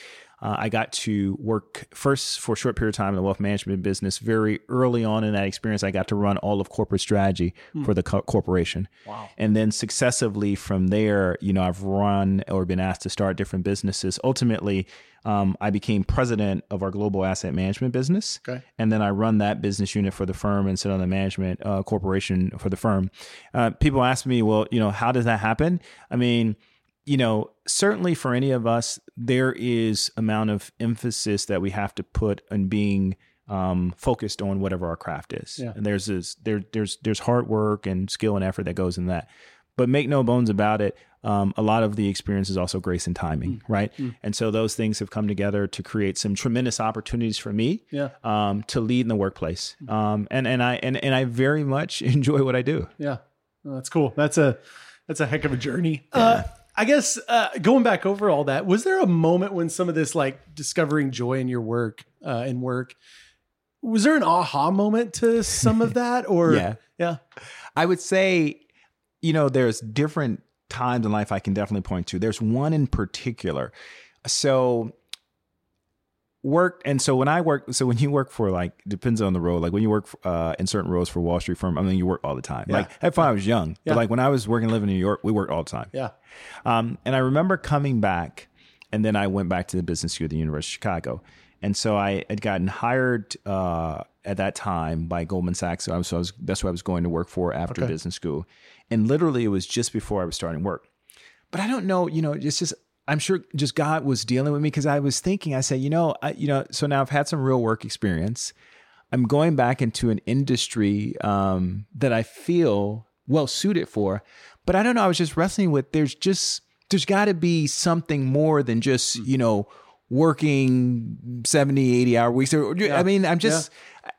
[0.43, 3.39] Uh, I got to work first for a short period of time in the wealth
[3.39, 4.17] management business.
[4.17, 7.53] Very early on in that experience, I got to run all of corporate strategy
[7.85, 8.89] for the co- corporation.
[9.05, 9.29] Wow.
[9.37, 13.63] And then successively from there, you know, I've run or been asked to start different
[13.63, 14.19] businesses.
[14.21, 14.85] Ultimately,
[15.23, 18.41] um, I became president of our global asset management business.
[18.45, 18.61] Okay.
[18.77, 21.65] And then I run that business unit for the firm and sit on the management
[21.65, 23.09] uh, corporation for the firm.
[23.53, 25.79] Uh, people ask me, well, you know, how does that happen?
[26.11, 26.57] I mean,
[27.05, 31.93] you know, certainly for any of us, there is amount of emphasis that we have
[31.95, 33.15] to put on being
[33.49, 35.59] um, focused on whatever our craft is.
[35.61, 35.73] Yeah.
[35.75, 39.07] And there's this, there, there's there's hard work and skill and effort that goes in
[39.07, 39.27] that.
[39.75, 43.07] But make no bones about it, um, a lot of the experience is also grace
[43.07, 43.91] and timing, right?
[44.21, 48.09] And so those things have come together to create some tremendous opportunities for me Yeah.
[48.23, 49.75] um, to lead in the workplace.
[49.87, 52.87] Um, and and I and, and I very much enjoy what I do.
[52.97, 53.17] Yeah,
[53.63, 54.13] Well, that's cool.
[54.15, 54.57] That's a
[55.07, 56.07] that's a heck of a journey.
[56.13, 56.43] Uh,
[56.75, 59.95] I guess uh, going back over all that, was there a moment when some of
[59.95, 62.95] this, like discovering joy in your work uh, in work,
[63.81, 66.75] was there an aha moment to some of that, or Yeah.
[66.97, 67.17] yeah,
[67.75, 68.61] I would say,
[69.21, 72.19] you know, there's different times in life I can definitely point to.
[72.19, 73.71] There's one in particular.
[74.25, 74.93] So
[76.43, 79.39] work and so when I work so when you work for like depends on the
[79.39, 81.97] role like when you work uh, in certain roles for Wall Street firm I mean
[81.97, 82.79] you work all the time Yeah.
[82.79, 83.93] like at I was young Yeah.
[83.93, 85.89] but like when I was working living in New York we worked all the time
[85.93, 86.09] yeah,
[86.65, 88.47] um, and I remember coming back,
[88.91, 91.21] and then I went back to the business school at the University of Chicago.
[91.61, 95.85] And so I had gotten hired uh, at that time by Goldman Sachs.
[95.85, 97.83] So I was, so I was that's what I was going to work for after
[97.83, 97.91] Okay.
[97.93, 98.45] business school.
[98.91, 100.87] And literally, it was just before I was starting work.
[101.51, 102.73] But I don't know, you know, it's just
[103.07, 105.89] I'm sure just God was dealing with me because I was thinking, I said, you
[105.89, 108.53] know, I, you know, so now I've had some real work experience.
[109.11, 114.23] I'm going back into an industry um, that I feel well suited for,
[114.65, 115.03] but I don't know.
[115.03, 119.15] I was just wrestling with there's just there's got to be something more than just
[119.15, 119.67] you know
[120.09, 123.71] working 70 80 hour weeks or i mean i'm just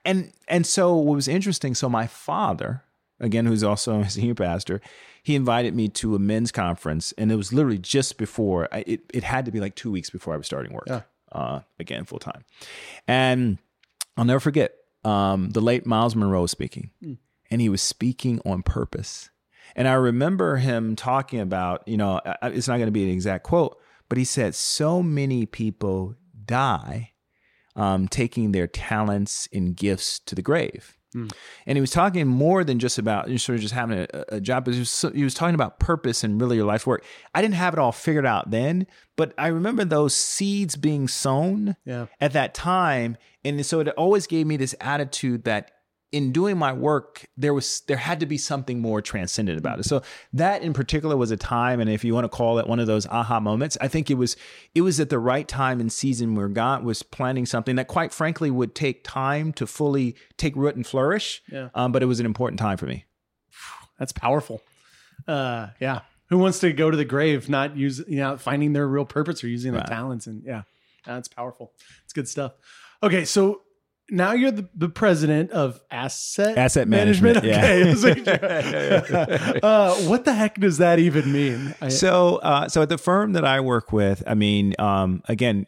[0.04, 2.82] and and so what was interesting so my father
[3.20, 4.80] again who's also a senior pastor
[5.24, 9.00] he invited me to a men's conference and it was literally just before I, it,
[9.12, 11.00] it had to be like two weeks before i was starting work Yeah.
[11.32, 12.44] uh, again full time
[13.08, 13.58] and
[14.16, 16.90] i'll never forget um, the late Myles Munroe speaking
[17.50, 19.28] and he was speaking on purpose
[19.76, 23.42] and I remember him talking about, you know, it's not going to be an exact
[23.44, 23.76] quote,
[24.08, 27.12] but he said, so many people die
[27.74, 30.96] um, taking their talents and gifts to the grave.
[31.14, 31.32] Mm.
[31.66, 34.40] And he was talking more than just about you sort of just having a, a
[34.40, 37.04] job, but he was, so- he was talking about purpose and really your life's work.
[37.34, 41.76] I didn't have it all figured out then, but I remember those seeds being sown
[41.84, 43.16] yeah, at that time.
[43.44, 45.70] And so it always gave me this attitude that
[46.14, 49.82] in doing my work, there was there had to be something more transcendent about it.
[49.82, 50.00] So
[50.32, 52.86] that in particular was a time, and if you want to call it one of
[52.86, 54.36] those aha moments, I think it was
[54.76, 58.12] it was at the right time and season where God was planning something that, quite
[58.12, 61.42] frankly, would take time to fully take root and flourish.
[61.50, 61.70] Yeah.
[61.74, 63.06] Um, but it was an important time for me.
[63.98, 64.62] that's powerful.
[65.26, 68.86] Uh, yeah, who wants to go to the grave not use you know finding their
[68.86, 70.62] real purpose or using their talents and yeah,
[71.04, 71.72] that's powerful.
[72.04, 72.52] It's good stuff.
[73.02, 73.62] Okay, so.
[74.10, 77.64] Now you're the, the president of asset Asset management, yeah.
[77.64, 78.28] Okay, like,
[79.64, 81.74] uh, what the heck does that even mean?
[81.80, 85.64] I- So, uh, so at the firm that I work with, I mean, um, again,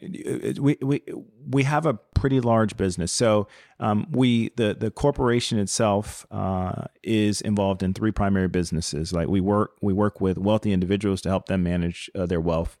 [0.59, 1.01] we we
[1.49, 3.11] we have a pretty large business.
[3.11, 3.47] So,
[3.79, 9.11] um, we the the corporation itself uh, is involved in three primary businesses.
[9.13, 12.77] Like we work we work with wealthy individuals to help them manage uh, their wealth.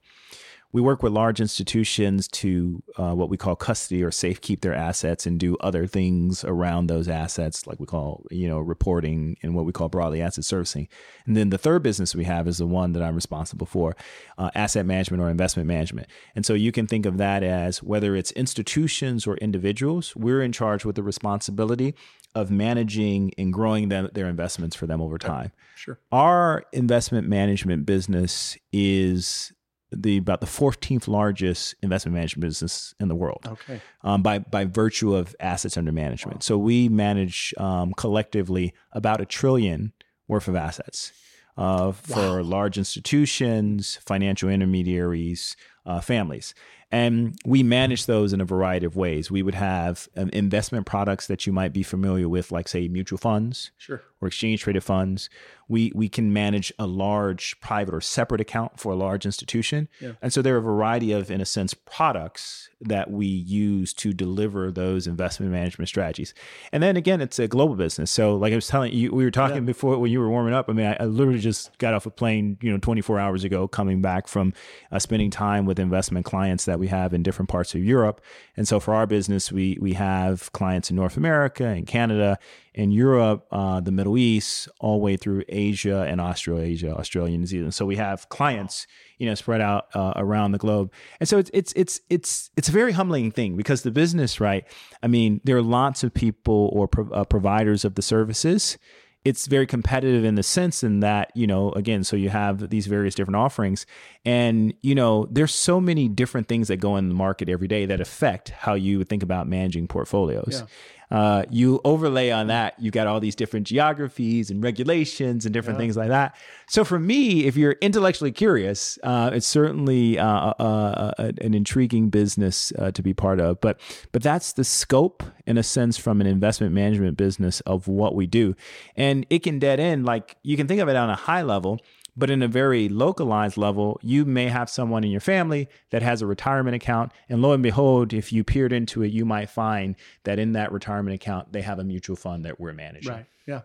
[0.73, 5.25] We work with large institutions to uh, what we call custody or safekeep their assets
[5.25, 9.65] and do other things around those assets, like we call you know reporting and what
[9.65, 10.87] we call broadly asset servicing.
[11.25, 13.95] And then the third business we have is the one that I'm responsible for,
[14.37, 16.07] uh, asset management or investment management.
[16.35, 20.51] And so you can think of that as whether it's institutions or individuals, we're in
[20.51, 21.95] charge with the responsibility
[22.35, 25.51] of managing and growing them, their investments for them over time.
[25.75, 25.99] sure.
[26.11, 29.51] Our investment management business is
[29.91, 33.81] the about the 14th largest investment management business in the world Okay.
[34.03, 36.43] um, by by virtue of assets under management.
[36.43, 39.93] So we manage um, collectively about a trillion
[40.27, 41.13] worth of assets
[41.57, 46.53] uh, for large institutions, financial intermediaries, uh, families.
[46.91, 49.29] And we manage those in a variety of ways.
[49.29, 53.17] We would have um, investment products that you might be familiar with, like, say, mutual
[53.17, 54.01] funds Sure.
[54.21, 55.29] Or exchange traded funds.
[55.69, 59.89] We we can manage a large private or separate account for a large institution.
[59.99, 60.13] Yeah.
[60.21, 64.13] And so there are a variety of, in a sense, products that we use to
[64.13, 66.33] deliver those investment management strategies.
[66.71, 68.11] And then again, it's a global business.
[68.11, 69.61] So like I was telling you, we were talking Yeah.
[69.61, 70.69] before when you were warming up.
[70.69, 73.67] I mean, I, I literally just got off a plane, you know, 24 hours ago,
[73.67, 74.53] coming back from
[74.91, 78.21] uh, spending time with investment clients that we have in different parts of Europe.
[78.55, 82.37] And so for our business, we we have clients in North America and Canada,
[82.77, 87.47] in Europe, uh, the Middle East, all the way through Asia and Australasia, Australia, New
[87.47, 87.73] Zealand.
[87.73, 88.85] So we have clients,
[89.17, 92.69] you know, spread out uh, around the globe, and so it's it's it's it's it's
[92.69, 94.63] a very humbling thing because the business, right?
[95.01, 98.77] I mean, there are lots of people or pro- uh, providers of the services.
[99.25, 102.85] It's very competitive in the sense in that you know, again, so you have these
[102.85, 103.87] various different offerings,
[104.23, 107.87] and you know, there's so many different things that go in the market every day
[107.87, 110.63] that affect how you think about managing portfolios.
[111.09, 115.79] Uh, you overlay on that, you've got all these different geographies and regulations and different
[115.79, 116.35] things like that.
[116.67, 122.09] So for me, if you're intellectually curious, uh, it's certainly uh, uh, uh, an intriguing
[122.09, 123.61] business uh, to be part of.
[123.61, 123.79] But
[124.11, 128.27] but that's the scope, in a sense, from an investment management business of what we
[128.27, 128.55] do,
[128.97, 130.05] and it can dead end.
[130.05, 131.79] Like you can think of it on a high level.
[132.17, 136.21] But in a very localized level, you may have someone in your family that has
[136.21, 137.11] a retirement account.
[137.29, 140.71] And lo and behold, if you peered into it, you might find that in that
[140.71, 143.11] retirement account, they have a mutual fund that we're managing.
[143.13, 143.25] Right.
[143.45, 143.61] Yeah.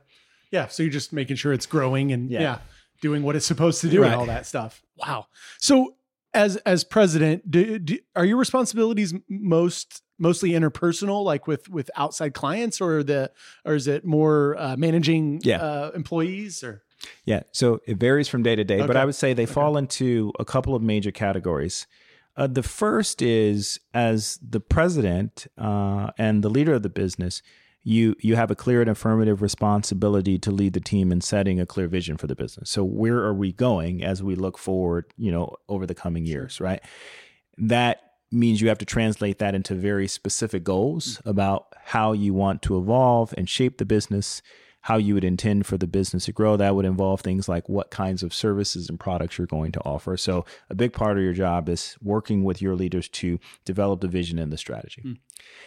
[0.51, 0.67] Yeah.
[0.69, 2.59] So you're just making sure it's growing and yeah, Yeah.
[3.01, 4.83] doing what it's supposed to do and all that stuff.
[4.99, 5.27] Wow.
[5.59, 5.95] So
[6.35, 12.33] as as president, do, do, are your responsibilities most mostly interpersonal, like with with outside
[12.35, 13.31] clients, or the
[13.65, 15.57] or is it more uh, managing Yeah.
[15.63, 16.83] uh, employees or
[17.25, 17.43] Yeah.
[17.53, 20.45] So it varies from day to day, but I would say they fall into a
[20.45, 21.87] couple of major categories.
[22.37, 27.43] Uh, the first is as the president uh, and the leader of the business,
[27.85, 31.67] you you have a clear and affirmative responsibility to lead the team in setting a
[31.67, 32.71] clear vision for the business.
[32.71, 36.61] So where are we going as we look forward, you know, over the coming years,
[36.61, 36.81] right?
[37.59, 42.63] That means you have to translate that into very specific goals about how you want
[42.63, 44.43] to evolve and shape the business,
[44.83, 46.57] how you would intend for the business to grow.
[46.57, 50.17] That would involve things like what kinds of services and products you're going to offer.
[50.17, 54.09] So, a big part of your job is working with your leaders to develop the
[54.09, 55.03] vision and the strategy.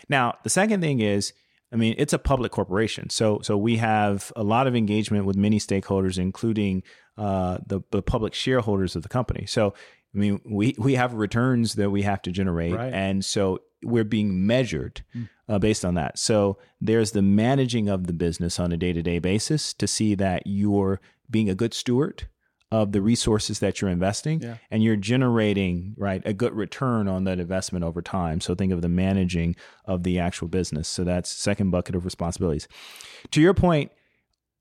[0.10, 1.34] Now, the second thing is,
[1.72, 5.36] I mean, it's a public corporation, so so we have a lot of engagement with
[5.36, 6.84] many stakeholders, including
[7.18, 9.46] uh, the the public shareholders of the company.
[9.46, 9.74] So,
[10.14, 12.94] I mean, we we have returns that we have to generate, Right.
[12.94, 15.04] and so we're being measured
[15.48, 16.18] uh, based on that.
[16.20, 20.16] So there's the managing of the business on a day to day basis to see
[20.16, 22.28] that you're being a good steward
[22.72, 24.58] of the resources that you're investing Yeah.
[24.72, 28.82] and you're generating right a good return on that investment over time so think of
[28.82, 32.68] the managing of the actual business so that's second bucket of responsibilities
[33.32, 33.92] to your point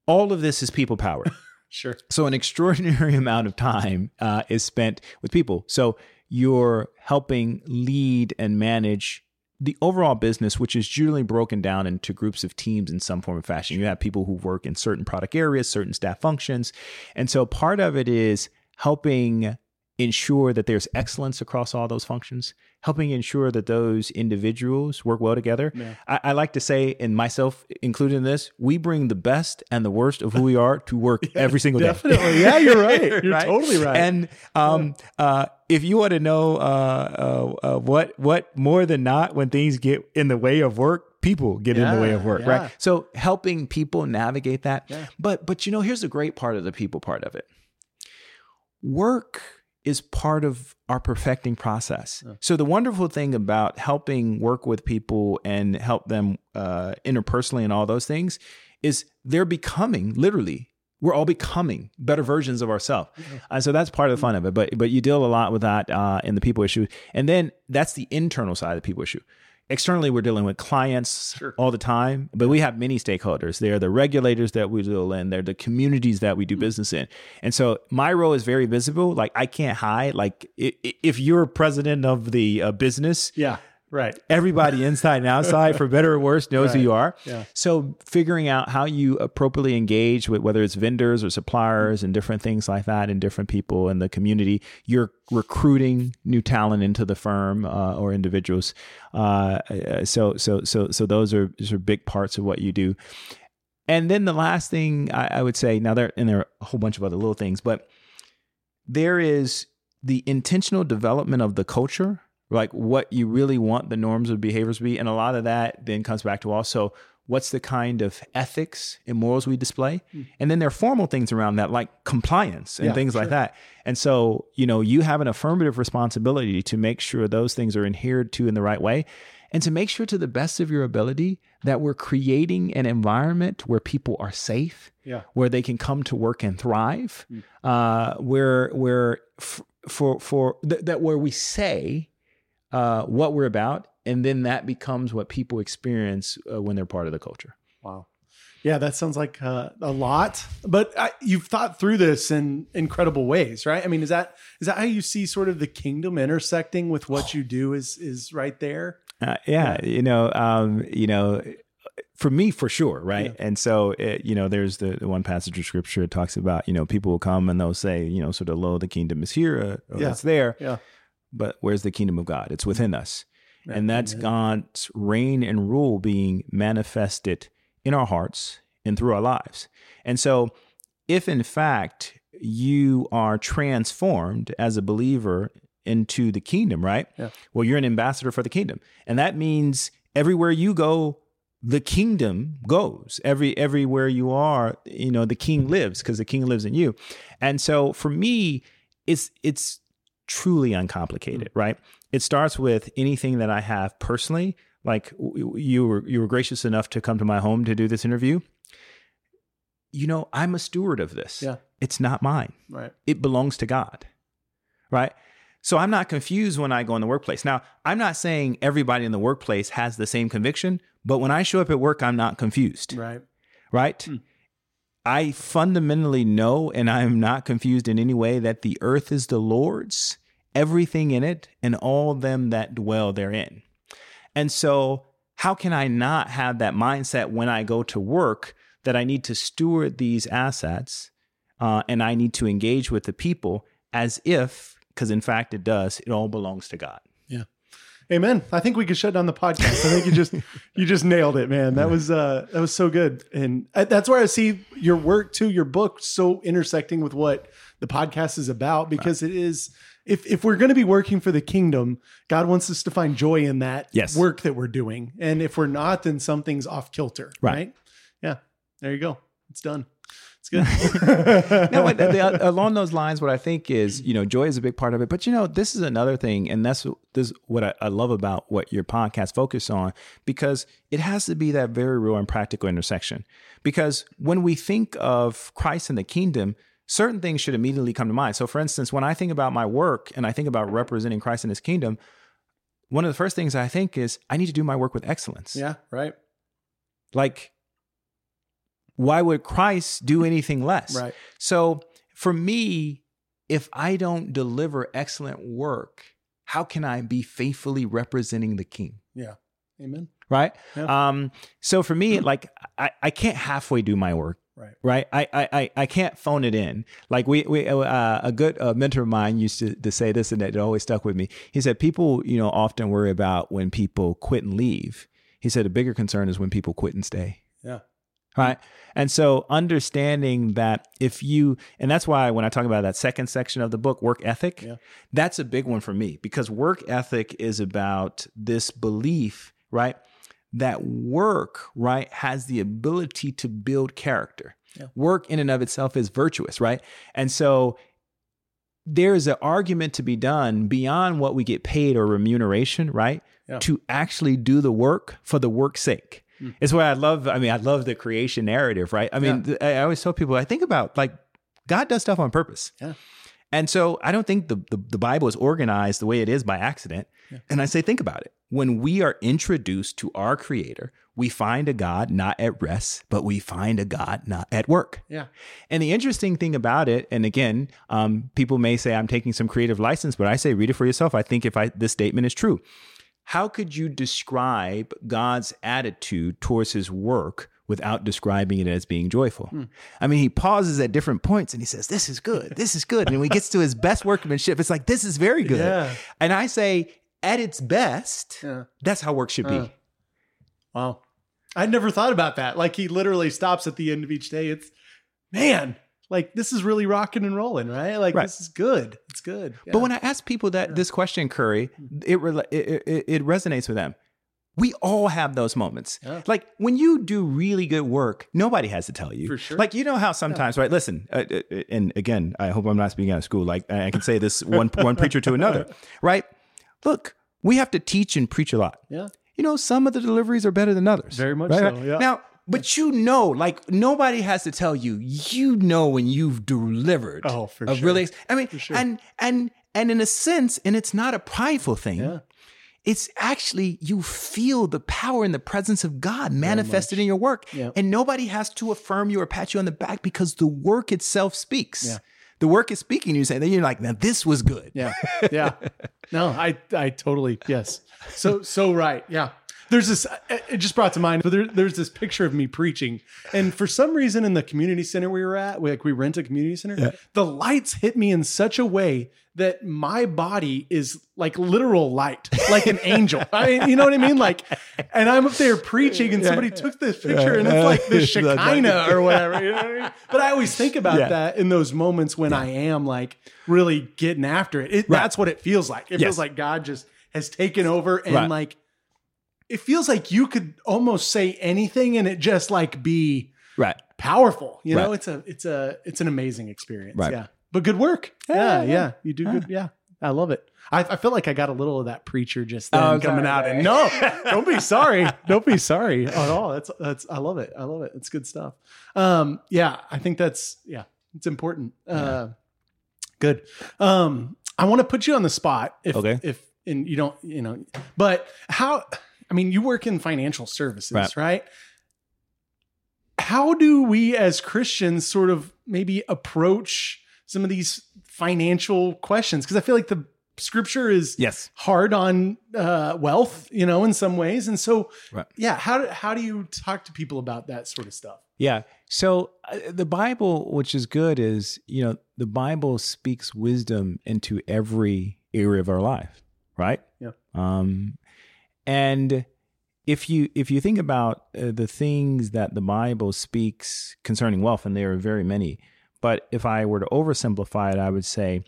[0.06, 1.24] all of this is people power
[1.70, 1.96] sure?
[2.10, 5.64] so an extraordinary amount of time uh, is spent with people.
[5.66, 5.96] So
[6.28, 9.24] you're helping lead and manage
[9.60, 13.38] the overall business, which is generally broken down into groups of teams in some form
[13.38, 13.78] or fashion.
[13.78, 16.72] You have people who work in certain product areas, certain staff functions.
[17.14, 19.56] And so part of it is helping
[19.98, 25.36] ensure that there's excellence across all those functions, helping ensure that those individuals work well
[25.36, 25.70] together.
[25.74, 25.94] Yeah.
[26.08, 29.84] I, I like to say, and myself included in this, we bring the best and
[29.84, 31.86] the worst of who we are to work every single day.
[31.86, 32.40] Definitely.
[32.40, 33.02] Yeah, you're right.
[33.24, 33.96] You're totally right.
[33.96, 39.04] And um, uh, if you want to know uh, uh, uh, what what more than
[39.04, 42.24] not when things get in the way of work, people get in the way of
[42.24, 42.58] work, Yeah, yeah.
[42.62, 42.74] right?
[42.78, 44.84] So helping people navigate that.
[44.88, 45.06] Yeah.
[45.20, 47.46] But but you know, here's the great part of the people part of it.
[48.82, 49.40] Work
[49.84, 52.22] is part of our perfecting process.
[52.40, 57.72] So the wonderful thing about helping work with people and help them uh, interpersonally and
[57.72, 58.38] all those things
[58.82, 60.70] is they're becoming literally.
[61.00, 63.10] We're all becoming better versions of ourselves,
[63.50, 64.54] and so that's part of the fun of it.
[64.54, 67.52] But but you deal a lot with that uh, in the people issue, and then
[67.68, 69.20] that's the internal side of the people issue.
[69.70, 71.54] Externally, we're dealing with clients Sure.
[71.56, 73.60] all the time, but we have many stakeholders.
[73.60, 75.30] They're the regulators that we deal in.
[75.30, 77.08] They're the communities that we do business in.
[77.42, 79.14] And so my role is very visible.
[79.14, 80.14] Like I can't hide.
[80.14, 83.56] Like if you're president of the uh, business, Yeah.
[83.94, 84.18] Right.
[84.28, 87.14] everybody inside and outside, for better or worse, knows who you are.
[87.24, 87.44] Yeah.
[87.54, 92.42] So figuring out how you appropriately engage with whether it's vendors or suppliers and different
[92.42, 97.14] things like that, and different people in the community, you're recruiting new talent into the
[97.14, 98.74] firm uh, or individuals.
[99.14, 102.72] Uh, uh, so so so so those are those are big parts of what you
[102.72, 102.96] do.
[103.86, 106.64] And then the last thing I, I would say, now there and there are a
[106.64, 107.86] whole bunch of other little things, but
[108.86, 109.66] there is
[110.02, 112.20] the intentional development of the culture,
[112.50, 114.98] like what you really want the norms of behaviors to be.
[114.98, 116.92] And a lot of that then comes back to also
[117.26, 120.02] what's the kind of ethics and morals we display.
[120.38, 123.54] And then there are formal things around that, like compliance and Yeah, things like that.
[123.86, 127.86] And so, you know, you have an affirmative responsibility to make sure those things are
[127.86, 129.06] adhered to in the right way.
[129.52, 133.66] And to make sure to the best of your ability that we're creating an environment
[133.68, 135.22] where people are safe, Yeah.
[135.32, 137.24] where they can come to work and thrive,
[137.62, 142.10] uh, where where f- for for th- that where we say
[142.78, 147.06] uh, what we're about, and then that becomes what people experience uh, when they're part
[147.06, 147.54] of the culture.
[147.82, 148.06] Wow.
[148.62, 153.26] Yeah, that sounds like uh, a lot, but I, you've thought through this in incredible
[153.26, 153.84] ways, right?
[153.84, 157.08] I mean, is that is that how you see sort of the kingdom intersecting with
[157.10, 157.74] what you do?
[157.74, 159.00] Is is right there?
[159.20, 161.42] Uh, yeah, you know, um, you know,
[162.16, 163.36] for me, for sure, right?
[163.38, 166.66] And so, it, you know, there's the, the one passage of scripture that talks about,
[166.66, 169.22] you know, people will come and they'll say, you know, sort of, lo, the kingdom
[169.22, 170.10] is here, uh, or Yeah.
[170.10, 170.78] it's there, Yeah.
[171.34, 172.48] But where's the kingdom of God?
[172.50, 173.24] It's within us,
[173.66, 177.48] and that's God's reign and rule being manifested
[177.84, 179.68] in our hearts and through our lives.
[180.04, 180.50] And so,
[181.08, 185.50] if in fact you are transformed as a believer
[185.84, 187.06] into the kingdom, right?
[187.18, 187.30] Yeah.
[187.52, 188.80] Well, you're an ambassador for the kingdom.
[189.06, 191.18] And that means everywhere you go,
[191.62, 193.20] the kingdom goes.
[193.24, 196.94] Every everywhere you are, you know, the king lives because the king lives in you.
[197.40, 198.62] And so for me,
[199.06, 199.80] it's it's
[200.26, 201.56] truly uncomplicated, mm.
[201.60, 201.78] right?
[202.12, 204.56] It starts with anything that I have personally.
[204.84, 205.12] Like
[205.54, 208.40] you were you were gracious enough to come to my home to do this interview.
[209.92, 211.42] You know, I'm a steward of this.
[211.42, 211.56] Yeah.
[211.80, 212.92] It's not mine Right.
[213.06, 214.06] it belongs to God.
[214.90, 215.12] Right?
[215.62, 217.44] So I'm not confused when I go in the workplace.
[217.44, 221.42] Now, I'm not saying everybody in the workplace has the same conviction, but when I
[221.42, 222.94] show up at work, I'm not confused.
[222.94, 223.22] Right.
[223.72, 224.02] Right?
[224.02, 224.16] Hmm.
[225.04, 229.26] I fundamentally know and I am not confused in any way that the earth is
[229.26, 230.16] the Lord's,
[230.54, 233.62] everything in it, and all them that dwell therein.
[234.34, 235.04] And so,
[235.36, 239.24] how can I not have that mindset when I go to work that I need
[239.24, 241.10] to steward these assets
[241.60, 245.64] uh, and I need to engage with the people as if, because in fact it
[245.64, 247.00] does, it all belongs to God.
[248.12, 248.42] Amen.
[248.52, 249.84] I think we could shut down the podcast.
[249.84, 250.32] I think you just
[250.76, 251.74] you just nailed it, man.
[251.76, 253.24] That was uh that was so good.
[253.32, 257.48] And that's where I see your work too, your book so intersecting with what
[257.80, 259.70] the podcast is about because it is
[260.06, 261.98] if if we're going to be working for the kingdom,
[262.28, 264.16] God wants us to find joy in that Yes.
[264.16, 265.12] work that we're doing.
[265.18, 267.52] And if we're not, then something's off kilter, Right.
[267.54, 267.74] right?
[268.22, 268.36] Yeah.
[268.80, 269.18] There you go.
[269.48, 269.86] It's done.
[270.46, 271.02] It's good.
[271.72, 274.44] no, but uh, the, the- along those lines, what I think is, you know, joy
[274.46, 275.08] is a big part of it.
[275.08, 276.82] But you know, this is another thing, and that's
[277.14, 279.94] this is what I, I love about what your podcast focuses on,
[280.26, 283.24] because it has to be that very real and practical intersection.
[283.62, 288.14] Because when we think of Christ and the kingdom, certain things should immediately come to
[288.14, 288.36] mind.
[288.36, 291.44] So, for instance, when I think about my work and I think about representing Christ
[291.44, 291.96] and His kingdom,
[292.90, 295.08] one of the first things I think is I need to do my work with
[295.08, 295.56] excellence.
[295.56, 296.12] yeah, right.
[297.14, 297.52] Like,
[298.96, 300.96] why would Christ do anything less?
[300.96, 301.14] Right.
[301.38, 301.80] So
[302.14, 303.02] for me,
[303.48, 306.04] if I don't deliver excellent work,
[306.44, 309.00] how can I be faithfully representing the king?
[309.14, 309.34] Yeah.
[309.82, 310.08] Amen.
[310.30, 310.54] Right.
[310.76, 311.08] Yeah.
[311.08, 314.38] Um, so for me, like I, I can't halfway do my work.
[314.56, 314.74] Right.
[314.84, 315.06] Right.
[315.12, 316.84] I, I, I- I can't phone it in.
[317.10, 320.30] Like we, we uh, a good uh, mentor of mine used to, to say this
[320.30, 321.28] and it always stuck with me.
[321.50, 325.08] He said, people, you know, often worry about when people quit and leave.
[325.40, 327.80] He said, a bigger concern is when people quit and stay Yeah.
[328.36, 328.58] Right
[328.96, 333.26] and so understanding that if you and that's why when i talk about that second
[333.28, 334.76] section of the book work ethic Yeah.
[335.12, 339.96] that's a big one for me because work ethic is about this belief right
[340.52, 344.86] that work right has the ability to build character Yeah.
[344.94, 346.80] work in and of itself is virtuous right
[347.14, 347.76] and so
[348.86, 353.58] there's an argument to be done beyond what we get paid or remuneration right Yeah.
[353.60, 356.23] to actually do the work for the work's sake
[356.60, 357.28] it's what I love.
[357.28, 359.08] I mean, I love the creation narrative, right?
[359.12, 361.14] I mean, th- I always tell people, I think about like
[361.66, 362.72] God does stuff on purpose.
[362.80, 362.94] Yeah.
[363.52, 366.42] And so I don't think the, the, the Bible is organized the way it is
[366.42, 367.06] by accident.
[367.48, 368.32] And I say, think about it.
[368.48, 373.24] When we are introduced to our creator, we find a God not at rest, but
[373.24, 375.02] we find a God not at work.
[375.08, 375.26] Yeah.
[375.70, 379.48] And the interesting thing about it, and again, um, people may say I'm taking some
[379.48, 381.14] creative license, but I say read it for yourself.
[381.14, 382.60] I think if I this statement is true,
[383.24, 389.46] how could you describe God's attitude towards His work without describing it as being joyful?
[389.46, 389.62] Hmm.
[390.00, 392.54] I mean, He pauses at different points and He says, "This is good.
[392.56, 395.16] This is good." And when He gets to His best workmanship, it's like, "This is
[395.16, 395.94] very good." Yeah.
[396.20, 398.64] And I say, at its best, Yeah.
[398.82, 399.72] that's how work should be.
[400.74, 401.00] Wow.
[401.56, 402.58] I'd never thought about that.
[402.58, 404.48] Like he literally stops at the end of each day.
[404.48, 404.70] It's
[405.32, 405.76] man,
[406.10, 407.96] like this is really rocking and rolling, right?
[407.96, 408.24] Like Right.
[408.24, 408.98] this is good.
[409.24, 409.54] Good.
[409.72, 411.70] But when I ask people that this question, Curry,
[412.04, 413.94] it, rela- it, it it resonates with them.
[414.56, 415.98] We all have those moments.
[416.02, 416.22] Yeah.
[416.28, 419.26] Like when you do really good work, nobody has to tell you.
[419.26, 419.56] For sure.
[419.58, 420.70] Like you know how sometimes, right?
[420.70, 423.44] Listen, uh, uh, and again, I hope I'm not speaking out of school.
[423.44, 425.66] Like I can say this one one preacher to another,
[426.02, 426.24] right?
[426.84, 428.78] Look, we have to teach and preach a lot.
[428.90, 431.16] yeah, You know, some of the deliveries are better than others.
[431.16, 431.74] Very much right?
[431.74, 431.98] so, yeah.
[431.98, 434.98] Now, but you know, like nobody has to tell you.
[435.00, 437.22] You know when you've delivered.
[437.24, 437.84] Oh, for a sure.
[437.86, 438.08] really.
[438.28, 438.76] I mean, sure.
[438.76, 441.98] and and and in a sense, and it's not a prideful thing.
[442.00, 442.18] yeah,
[442.84, 447.52] It's actually you feel the power and the presence of God manifested in your work,
[447.52, 447.70] Yeah.
[447.76, 450.92] and nobody has to affirm you or pat you on the back because the work
[450.92, 451.84] itself speaks.
[451.86, 451.98] Yeah.
[452.40, 453.14] The work is speaking.
[453.14, 454.70] You say, then you're like, now this was good.
[454.74, 454.92] yeah,
[455.32, 455.52] yeah.
[456.12, 457.80] No, I I totally yes.
[458.10, 459.02] So so right.
[459.08, 459.30] Yeah.
[459.70, 460.06] There's this.
[460.28, 461.22] It just brought to mind.
[461.22, 463.00] But there, there's this picture of me preaching,
[463.32, 466.16] and for some reason, in the community center we were at, we, like we rent
[466.16, 471.04] a community center, the lights hit me in such a way that my body is
[471.16, 473.20] like literal light, like an angel.
[473.32, 474.16] I mean, you know what I mean?
[474.16, 474.42] Like,
[474.92, 478.86] and I'm up there preaching, and somebody took this picture, and it's like the Shekinah
[478.90, 479.42] or whatever.
[479.42, 479.90] You know what I mean?
[480.10, 481.08] But I always think about Yeah.
[481.08, 483.16] that in those moments when I am like
[483.48, 484.72] really getting after it.
[484.72, 485.86] it That's what it feels like.
[485.90, 486.02] It Yes.
[486.02, 488.28] feels like God just has taken over and Right.
[488.30, 488.56] like
[489.48, 493.76] it feels like you could almost say anything and it just like be Right.
[493.98, 494.60] powerful.
[494.64, 496.96] You know, it's a it's a it's an amazing experience.
[496.98, 497.12] Right.
[497.12, 497.26] Yeah.
[497.52, 498.12] But good work.
[498.28, 498.72] Yeah, Yeah, yeah.
[498.72, 498.90] yeah.
[499.04, 499.46] You do good.
[499.48, 499.68] Yeah.
[500.02, 500.46] I love it.
[500.72, 503.24] I, I feel like I got a little of that preacher just then Oh, coming
[503.24, 503.46] sorry, out.
[503.46, 503.88] And no,
[504.24, 505.06] don't be sorry.
[505.26, 506.50] Don't be sorry at all.
[506.52, 507.52] That's that's I love it.
[507.56, 507.92] I love it.
[507.94, 508.54] It's good stuff.
[508.96, 510.84] Um, yeah, I think that's yeah,
[511.14, 511.72] it's important.
[511.86, 512.28] Uh
[513.18, 513.42] good.
[513.80, 516.18] Um, I want to put you on the spot if Okay.
[516.22, 517.64] if and you don't, you know,
[517.96, 518.84] but how
[519.30, 521.16] I mean, you work in financial services, Right.
[521.16, 521.44] right?
[523.18, 529.44] How do we as Christians sort of maybe approach some of these financial questions?
[529.44, 530.04] Because I feel like the
[530.36, 531.48] scripture is Yes.
[531.54, 534.48] hard on uh, wealth, you know, in some ways.
[534.48, 535.26] And so, Right.
[535.36, 538.18] yeah, how do, how do you talk to people about that sort of stuff?
[538.36, 538.62] Yeah.
[538.86, 544.40] So uh, the Bible, which is good, is you know the Bible speaks wisdom into
[544.48, 546.20] every area of our life,
[546.56, 546.80] right?
[546.98, 547.10] Yeah.
[547.32, 547.96] Um,
[548.66, 549.24] and
[549.86, 554.64] if you if you think about uh, the things that the Bible speaks concerning wealth,
[554.64, 555.58] and there are very many,
[556.00, 558.44] but if I were to oversimplify it, I would say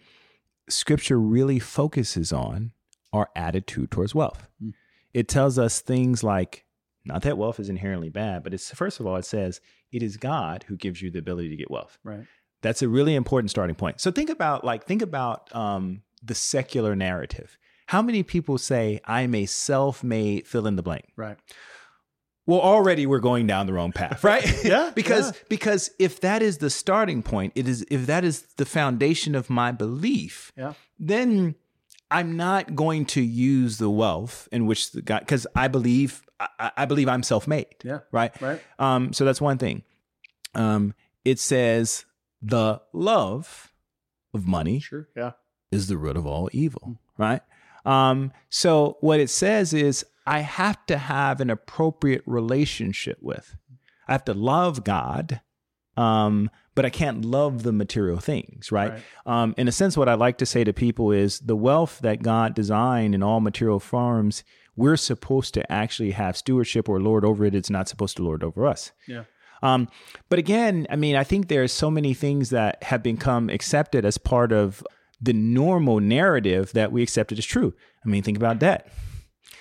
[0.68, 2.72] Scripture really focuses on
[3.12, 4.48] our attitude towards wealth.
[4.62, 4.72] Mm.
[5.12, 6.64] It tells us things like
[7.04, 9.60] not that wealth is inherently bad, but it's first of all, it says
[9.92, 11.98] it is God who gives you the ability to get wealth.
[12.02, 12.26] Right.
[12.62, 14.00] That's a really important starting point.
[14.00, 17.58] So think about like think about um, the secular narrative.
[17.87, 21.07] How many people say I'm a self-made fill in the blank?
[21.16, 21.37] Right.
[22.47, 24.45] Well, already we're going down the wrong path, right?
[24.64, 25.39] Yeah, because yeah.
[25.49, 29.51] because if that is the starting point, it is if that is the foundation of
[29.51, 30.74] my belief, Yeah.
[30.99, 31.57] then
[32.11, 36.70] I'm not going to use the wealth in which the God because I believe I,
[36.76, 37.66] I believe I'm self-made.
[37.82, 38.01] Yeah.
[38.12, 38.39] Right.
[38.41, 38.61] Right.
[38.78, 39.82] Um, so that's one thing.
[40.55, 42.05] Um, it says
[42.41, 43.72] the love
[44.32, 45.09] of money Sure.
[45.16, 45.32] Yeah.
[45.72, 47.41] is the root of all evil, right?
[47.87, 53.57] Um, so what it says is I have to have an appropriate relationship with.
[54.09, 55.41] I have to love God,
[55.97, 58.93] um, but I can't love the material things, right?
[58.93, 59.03] Right.
[59.24, 62.22] Um, in a sense, what I like to say to people is the wealth that
[62.22, 64.45] God designed in all material forms,
[64.76, 67.55] we're supposed to actually have stewardship or lord over it.
[67.55, 68.93] It's not supposed to lord over us.
[69.09, 69.24] Yeah.
[69.62, 69.89] Um,
[70.28, 74.18] but again, I mean, I think there's so many things that have become accepted as
[74.18, 74.84] part of
[75.20, 77.74] the normal narrative that we accepted as true.
[78.04, 78.88] I mean, think about that.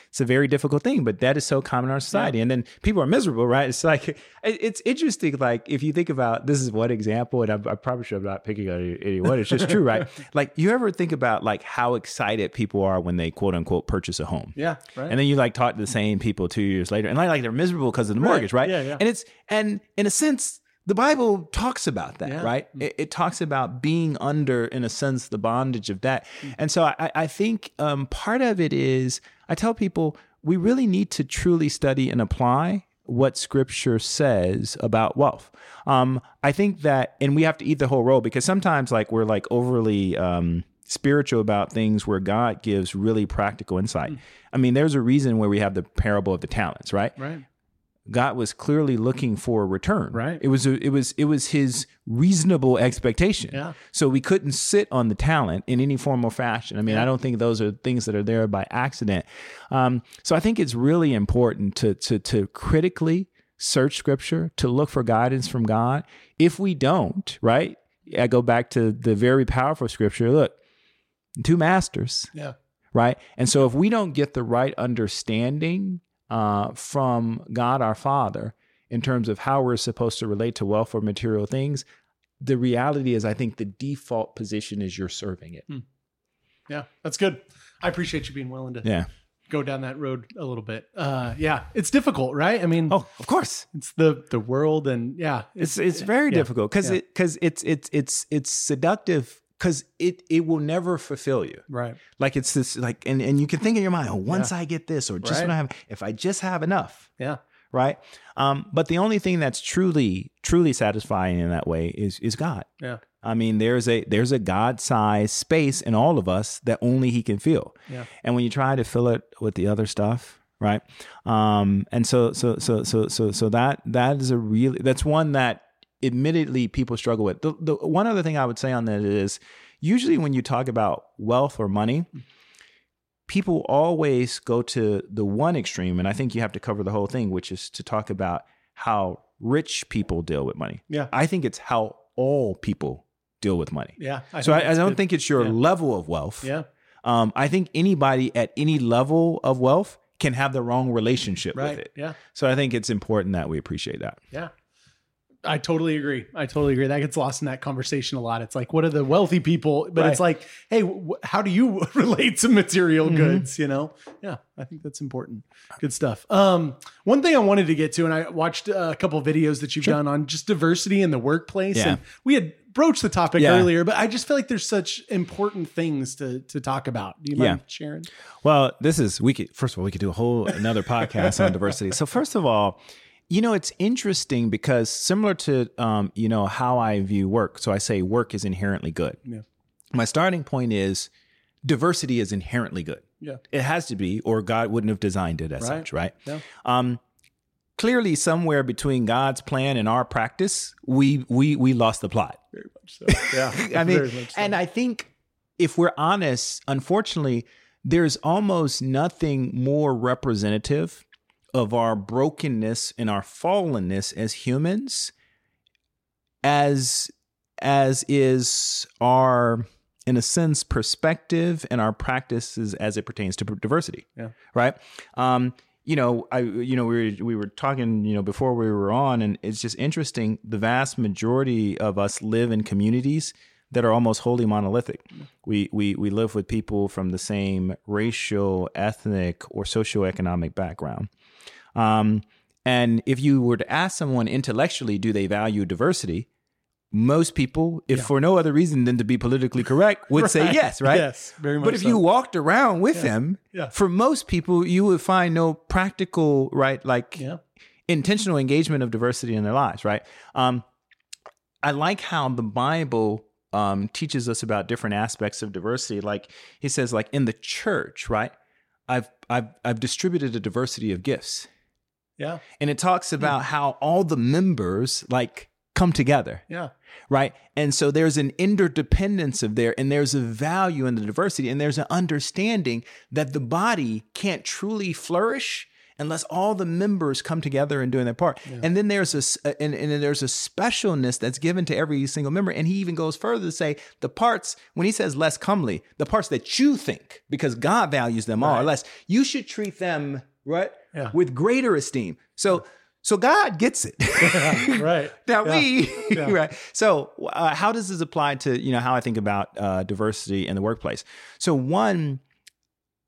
[0.09, 2.39] It's a very difficult thing, but that is so common in our society.
[2.39, 3.67] And then people are miserable, right?
[3.67, 5.35] It's like, it's interesting.
[5.37, 8.45] Like, if you think about this is one example, and I, I probably should not
[8.45, 9.39] picking on any- anyone.
[9.39, 10.07] It's just true, right?
[10.33, 14.21] Like, you ever think about like how excited people are when they quote unquote purchase
[14.21, 14.53] a home?
[14.55, 14.77] Yeah.
[14.95, 15.09] Right.
[15.11, 17.41] And then you like talk to the same people two years later, and like, like
[17.41, 18.29] they're miserable because of the Right.
[18.29, 18.69] mortgage, right?
[18.69, 18.97] Yeah, yeah.
[18.97, 22.39] And it's and in a sense, the Bible talks about that, Yeah.
[22.41, 22.43] Mm.
[22.43, 22.67] right?
[22.79, 26.27] It, it talks about being under, in a sense, the bondage of that.
[26.41, 26.55] Mm.
[26.57, 30.85] And so I, I think um, part of it is I tell people we really
[30.85, 35.51] need to truly study and apply what Scripture says about wealth.
[35.87, 39.11] Um, I think that, and we have to eat the whole roll because sometimes, like
[39.11, 40.17] we're like overly.
[40.17, 44.11] Um, spiritual about things where God gives really practical insight.
[44.11, 44.19] Mm.
[44.53, 47.11] I mean, there's a reason where we have the parable of the talents, right?
[47.17, 47.43] right.
[48.11, 50.11] God was clearly looking for a return.
[50.13, 50.37] Right.
[50.41, 53.49] It was a, it was it was his reasonable expectation.
[53.53, 53.73] Yeah.
[53.91, 56.77] So we couldn't sit on the talent in any form or fashion.
[56.77, 59.25] I mean, I don't think those are things that are there by accident.
[59.71, 63.27] Um, so I think it's really important to to to critically
[63.57, 66.03] search Scripture to look for guidance from God.
[66.37, 67.77] If we don't, right?
[68.19, 70.29] I go back to the very powerful Scripture.
[70.29, 70.53] Look,
[71.43, 72.53] two masters, Yeah.
[72.93, 73.17] right?
[73.35, 78.53] And so if we don't get the right understanding uh, from God our Father
[78.89, 81.85] in terms of how we're supposed to relate to wealth or material things,
[82.41, 85.65] the reality is, I think the default position is you're serving it.
[86.69, 86.83] Yeah.
[87.03, 87.41] That's good.
[87.81, 89.05] I appreciate you being willing to Yeah.
[89.49, 90.85] go down that road a little bit.
[90.95, 91.65] Uh, yeah.
[91.73, 92.61] It's difficult, right?
[92.61, 93.67] I mean, Oh, of course.
[93.75, 96.97] it's the the world, and yeah, It's it's very yeah, difficult because yeah.
[96.97, 101.61] it because it's it's it's it's seductive because it it will never fulfill you.
[101.69, 101.95] right.
[102.19, 104.65] Like it's this like and and you can think in your mind, oh, once I
[104.65, 107.37] get this or just when I have if I just have enough, Yeah.
[107.71, 107.97] right?
[108.37, 112.65] Um, but the only thing that's truly truly satisfying in that way is is God.
[112.81, 112.97] Yeah.
[113.23, 117.23] I mean, there's a there's a God-sized space in all of us that only He
[117.23, 117.75] can fill.
[117.89, 118.05] Yeah.
[118.23, 120.81] And when you try to fill it with the other stuff, right?
[121.25, 125.31] Um, and so so so so so so that that is a really that's one
[125.31, 125.61] that
[126.05, 127.41] admittedly people struggle with.
[127.41, 129.39] The, the one other thing I would say on that is
[129.79, 132.05] usually when you talk about wealth or money,
[133.27, 136.91] people always go to the one extreme, and I think you have to cover the
[136.91, 138.43] whole thing, which is to talk about
[138.73, 140.81] how rich people deal with money.
[140.89, 141.07] Yeah.
[141.11, 143.05] I think it's how all people
[143.41, 143.93] deal with money.
[143.99, 144.21] Yeah.
[144.41, 144.97] so I, I don't good.
[144.97, 145.51] think it's your Yeah.
[145.51, 146.43] level of wealth.
[146.43, 146.63] Yeah.
[147.03, 151.71] Um, I think anybody at any level of wealth can have the wrong relationship Right.
[151.71, 151.91] with it.
[151.95, 152.13] Yeah.
[152.33, 154.19] So I think it's important that we appreciate that.
[154.31, 154.49] Yeah.
[155.45, 156.25] I totally agree.
[156.33, 156.87] I totally agree.
[156.87, 158.41] That gets lost in that conversation a lot.
[158.41, 159.87] It's like, what are the wealthy people?
[159.91, 163.15] But it's like, hey, wh- how do you relate to material Mm-hmm.
[163.17, 163.59] goods?
[163.59, 163.93] You know?
[164.21, 165.43] Yeah, I think that's important.
[165.79, 166.25] Good stuff.
[166.31, 169.61] Um, one thing I wanted to get to, and I watched a couple of videos
[169.61, 171.89] that you've done on just diversity in the workplace, Yeah.
[171.89, 173.57] and we had broached the topic Yeah.
[173.57, 177.21] earlier, but I just feel like there's such important things to to talk about.
[177.23, 177.63] Do you mind Yeah.
[177.67, 178.03] sharing?
[178.43, 181.43] Well, this is we could first of all we could do a whole another podcast
[181.43, 181.91] on diversity.
[181.91, 182.81] So first of all,
[183.29, 187.59] you know it's interesting because similar to um, you know how I view work.
[187.59, 189.17] So I say work is inherently good.
[189.23, 189.41] Yeah.
[189.93, 191.09] My starting point is
[191.65, 193.01] diversity is inherently good.
[193.19, 193.37] Yeah.
[193.51, 195.67] It has to be, or God wouldn't have designed it as Right.
[195.79, 196.13] such, right?
[196.25, 196.39] Yeah.
[196.65, 196.99] Um,
[197.77, 202.39] clearly, somewhere between God's plan and our practice, we we we lost the plot.
[202.53, 203.05] Very much so.
[203.35, 203.51] Yeah.
[203.79, 204.41] I mean, Very much so.
[204.41, 205.11] and I think
[205.57, 207.45] if we're honest, unfortunately,
[207.83, 211.04] there's almost nothing more representative
[211.55, 215.13] of our brokenness and our fallenness as humans
[216.43, 217.09] as
[217.61, 219.65] as is our
[220.05, 224.29] in a sense perspective and our practices as it pertains to diversity Yeah.
[224.53, 224.75] right?
[225.15, 225.53] Um
[225.85, 228.91] you know i you know we were we were talking you know before we were
[228.91, 233.33] on and it's just interesting the vast majority of us live in communities
[233.71, 235.01] that are almost wholly monolithic.
[235.45, 241.09] We we we live with people from the same racial ethnic or socioeconomic background
[241.75, 242.21] um
[242.65, 246.27] and if you were to ask someone intellectually do they value diversity
[246.91, 250.81] most people if for no other reason than to be politically correct would say yes
[250.81, 251.87] right Yes, very much but if so.
[251.89, 253.67] you walked around with them, Yeah.
[253.69, 257.37] for most people, you would find no practical, right, like yeah.
[257.89, 260.03] intentional engagement of diversity in their lives, right?
[260.35, 260.63] Um,
[261.61, 265.99] I like how the Bible um, teaches us about different aspects of diversity.
[265.99, 268.31] Like he says, like in the church, right?
[268.87, 271.47] I've I've I've distributed a diversity of gifts,
[272.17, 272.39] Yeah.
[272.59, 273.15] and it talks hmm.
[273.15, 276.69] about how all the members like come together Yeah.
[277.09, 277.33] right?
[277.55, 281.59] And so there's an interdependence of there, and there's a value in the diversity, and
[281.59, 287.81] there's an understanding that the body can't truly flourish unless all the members come together
[287.81, 288.39] and doing their part.
[288.61, 292.31] And then there's a and, and then there's a specialness that's given to every single
[292.31, 292.51] member.
[292.51, 296.05] And he even goes further to say the parts when he says less comely, the
[296.05, 300.21] parts that you think because God values them all, or less, you should treat them
[300.43, 301.11] right Yeah.
[301.13, 302.17] with greater esteem.
[302.35, 302.63] So.
[303.01, 303.93] So God gets it.
[304.81, 305.11] Right.
[305.27, 305.59] Now Yeah.
[305.59, 305.91] we
[306.31, 306.51] right.
[306.73, 310.47] So uh, how does this apply to you know how I think about uh, diversity
[310.47, 311.03] in the workplace?
[311.37, 312.19] So one,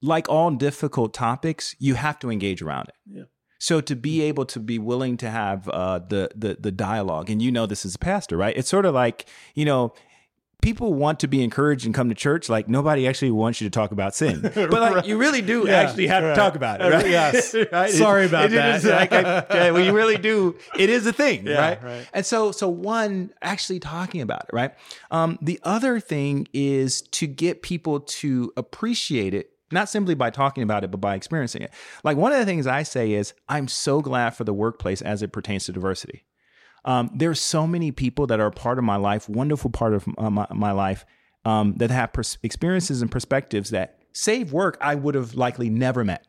[0.04, 2.96] like all difficult topics, you have to engage around it.
[3.08, 3.24] Yeah.
[3.60, 7.42] So to be able to be willing to have uh, the the the dialogue, and
[7.42, 8.56] you know this as a pastor, right?
[8.56, 9.26] It's sort of like
[9.56, 9.94] you know.
[10.62, 12.50] People want to be encouraged and come to church.
[12.50, 15.76] Like nobody actually wants you to talk about sin, but like you really do Yeah,
[15.78, 16.30] actually have right.
[16.32, 16.86] to talk about it.
[16.94, 17.10] Uh, Right?
[17.10, 17.54] yes.
[17.72, 17.92] Right?
[17.92, 19.12] Sorry about it is that.
[19.12, 20.56] like, I- yeah, well, you really do.
[20.78, 21.84] It is a thing, Yeah, right?
[21.84, 22.10] right.
[22.14, 24.72] And so, so one actually talking about it, right?
[25.12, 30.64] Um, the other thing is to get people to appreciate it, not simply by talking
[30.64, 31.72] about it, but by experiencing it.
[32.04, 35.22] Like one of the things I say is, I'm so glad for the workplace as
[35.22, 36.24] it pertains to diversity.
[36.88, 40.30] Um, are so many people that are part of my life, wonderful part of uh,
[40.30, 41.06] my, my life,
[41.44, 46.04] um, that have pers- experiences and perspectives that save work I would have likely never
[46.06, 46.26] met.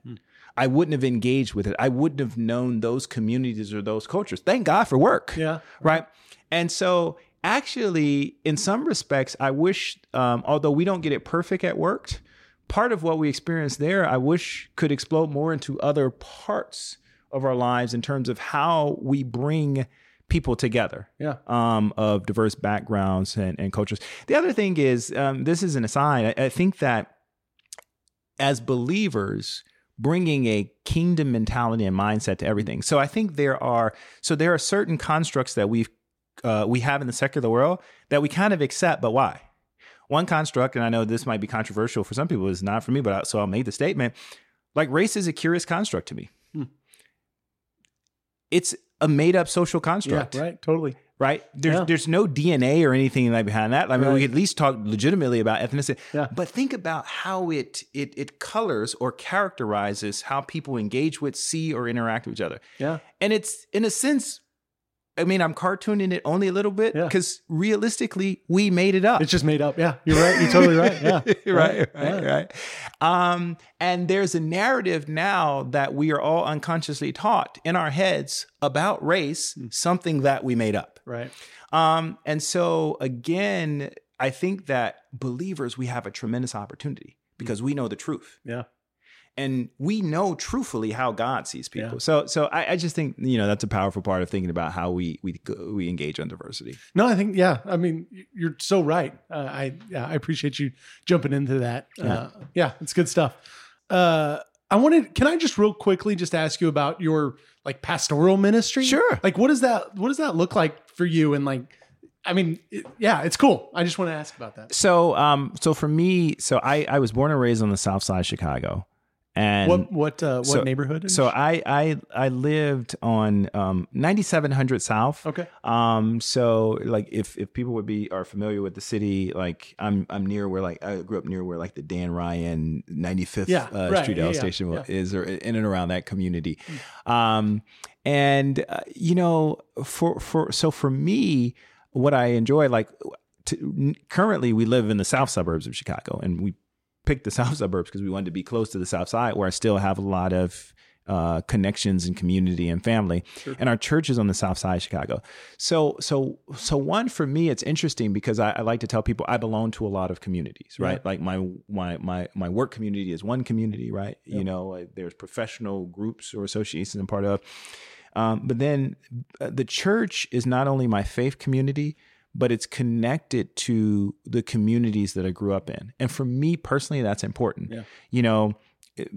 [0.57, 1.77] I wouldn't have engaged with it.
[1.79, 4.41] I wouldn't have known those communities or those cultures.
[4.41, 5.61] Thank God for work Yeah.
[5.81, 6.07] right?
[6.51, 11.63] And so actually, in some respects, I wish, um, although we don't get it perfect
[11.63, 12.21] at work,
[12.67, 16.97] part of what we experience there, I wish could explode more into other parts
[17.31, 19.87] of our lives in terms of how we bring
[20.29, 21.37] people together Yeah.
[21.47, 23.99] um, of diverse backgrounds and, and cultures.
[24.27, 27.15] The other thing is, um, this is an aside, I, I think that
[28.39, 29.65] as believers,
[29.99, 32.83] bringing a kingdom mentality and mindset to everything.
[32.83, 35.89] So I think there are so there are certain constructs that we've
[36.45, 39.41] uh, we have in the secular world that we kind of accept, but why?
[40.07, 42.93] One construct, and I know this might be controversial for some people, is not for
[42.93, 44.15] me, but I, so I'll make the statement:
[44.77, 46.31] like race is a curious construct to me.
[46.55, 46.63] Hmm.
[48.53, 49.93] It's a made-up social Yeah.
[49.93, 50.61] construct Right.
[50.63, 50.97] Totally.
[51.21, 51.45] right?
[51.55, 51.85] There's Yeah.
[51.85, 53.91] there's no DNA or anything like behind that.
[53.91, 54.21] I mean, we Right.
[54.23, 55.99] could at least talk legitimately about ethnicity.
[56.13, 56.29] Yeah.
[56.35, 61.73] But think about how it it it colors or characterizes how people engage with, see,
[61.73, 62.61] or interact with each other.
[62.79, 62.99] Yeah.
[63.21, 64.41] And it's in a sense,
[65.19, 67.05] I mean, I'm cartooning it only a little bit Yeah.
[67.05, 69.21] because realistically, we made it up.
[69.21, 69.77] It's just made up.
[69.79, 69.95] Yeah.
[70.05, 70.41] You're right.
[70.41, 71.01] You're totally right.
[71.03, 71.21] Yeah.
[71.47, 72.21] right, right, Yeah.
[72.35, 72.53] right.
[73.01, 78.47] Um, and there's a narrative now that we are all unconsciously taught in our heads
[78.63, 79.67] about race, Hmm.
[79.71, 81.01] something that we made up.
[81.05, 81.31] Right.
[81.73, 83.91] Um, and so again,
[84.21, 88.65] I think that believers, we have a tremendous opportunity because we know the truth Yeah.
[89.39, 91.93] And we know truthfully how God sees people.
[91.93, 91.99] Yeah.
[91.99, 94.73] So, so I, I just think, you know, that's a powerful part of thinking about
[94.73, 95.41] how we, we,
[95.73, 96.77] we engage on diversity.
[96.95, 97.59] No, I think yeah.
[97.65, 99.17] I mean, you're so right.
[99.31, 100.73] Uh, I yeah, I appreciate you
[101.07, 101.89] jumping into that.
[101.97, 103.37] Yeah, uh, yeah it's good stuff.
[103.89, 105.15] Uh, I wanted.
[105.15, 108.85] Can I just real quickly just ask you about your like pastoral ministry?
[108.85, 109.21] Sure.
[109.23, 111.35] Like, what does that what does that look like for you?
[111.35, 111.79] And like,
[112.25, 113.71] I mean, it, yeah, it's cool.
[113.73, 114.75] I just want to ask about that.
[114.75, 118.03] So, um, so for me, so I, I was born and raised on the South
[118.03, 118.88] Side of Chicago
[119.39, 121.11] and what what uh, what so- neighborhood?
[121.11, 125.25] So I I I lived on um 9700 South.
[125.27, 125.47] okay.
[125.63, 130.07] Um so like if if people would be are familiar with the city like I'm
[130.11, 133.69] I'm near where like I grew up near where like the Dan Ryan 95th Yeah,
[133.73, 134.83] uh, right, Street yeah, L yeah, station yeah.
[134.89, 136.59] is or in and around that community.
[137.07, 137.63] Um
[138.05, 141.55] and uh, you know for for so for me
[141.93, 142.89] what I enjoy like
[143.47, 146.55] to, currently we live in the south suburbs of Chicago and we
[147.09, 149.47] picked the south suburbs because we wanted to be close to the south side where
[149.47, 150.73] I still have a lot of
[151.09, 153.25] uh, connections and community and family.
[153.59, 155.23] And our church is on the south side of Chicago.
[155.57, 159.25] So so so one for me it's interesting because I, I like to tell people
[159.27, 161.03] I belong to a lot of communities, right?
[161.07, 164.19] Like my my my my work community is one community, right?
[164.25, 167.41] You know, uh, there's professional groups or associations I'm part of.
[168.15, 168.97] Um, but then
[169.41, 171.97] uh, the church is not only my faith community,
[172.39, 175.93] but it's connected to the communities that I grew up in.
[175.99, 177.73] And for me personally, that's important.
[177.73, 177.83] Yeah.
[178.11, 178.53] You know,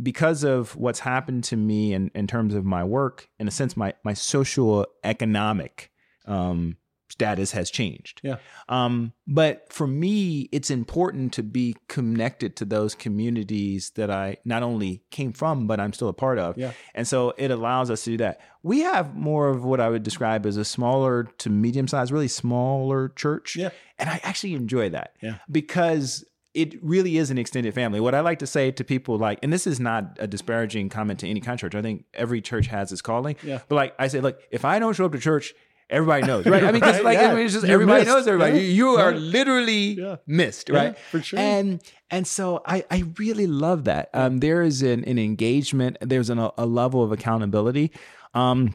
[0.01, 3.77] because of what's happened to me in, in terms of my work, in a sense,
[3.77, 5.91] my, my social economic
[6.25, 6.77] um,
[7.11, 8.21] status has changed.
[8.23, 8.37] Yeah.
[8.69, 14.63] Um, but for me, it's important to be connected to those communities that I not
[14.63, 16.57] only came from, but I'm still a part of.
[16.57, 16.71] Yeah.
[16.95, 18.39] And so it allows us to do that.
[18.63, 22.27] We have more of what I would describe as a smaller to medium sized, really
[22.27, 23.55] smaller church.
[23.55, 23.69] Yeah.
[23.99, 25.15] And I actually enjoy that.
[25.21, 25.35] Yeah.
[25.49, 27.99] Because it really is an extended family.
[27.99, 31.19] What I like to say to people like, and this is not a disparaging comment
[31.19, 31.75] to any kind of church.
[31.75, 33.37] I think every church has its calling.
[33.41, 33.59] Yeah.
[33.69, 35.53] But like I say, look, if I don't show up to church,
[35.91, 36.63] everybody knows, right?
[36.63, 37.31] I mean, because Right, like yeah.
[37.31, 38.15] I mean, it's just You're everybody missed.
[38.15, 38.53] knows everybody.
[38.53, 38.63] Yeah.
[38.63, 40.15] You, you are literally Yeah.
[40.25, 40.97] missed, right?
[41.11, 41.37] for sure.
[41.39, 44.09] And and so I I really love that.
[44.13, 45.97] Um, there is an, an engagement.
[46.01, 47.91] There's an, a level of accountability.
[48.33, 48.73] Um,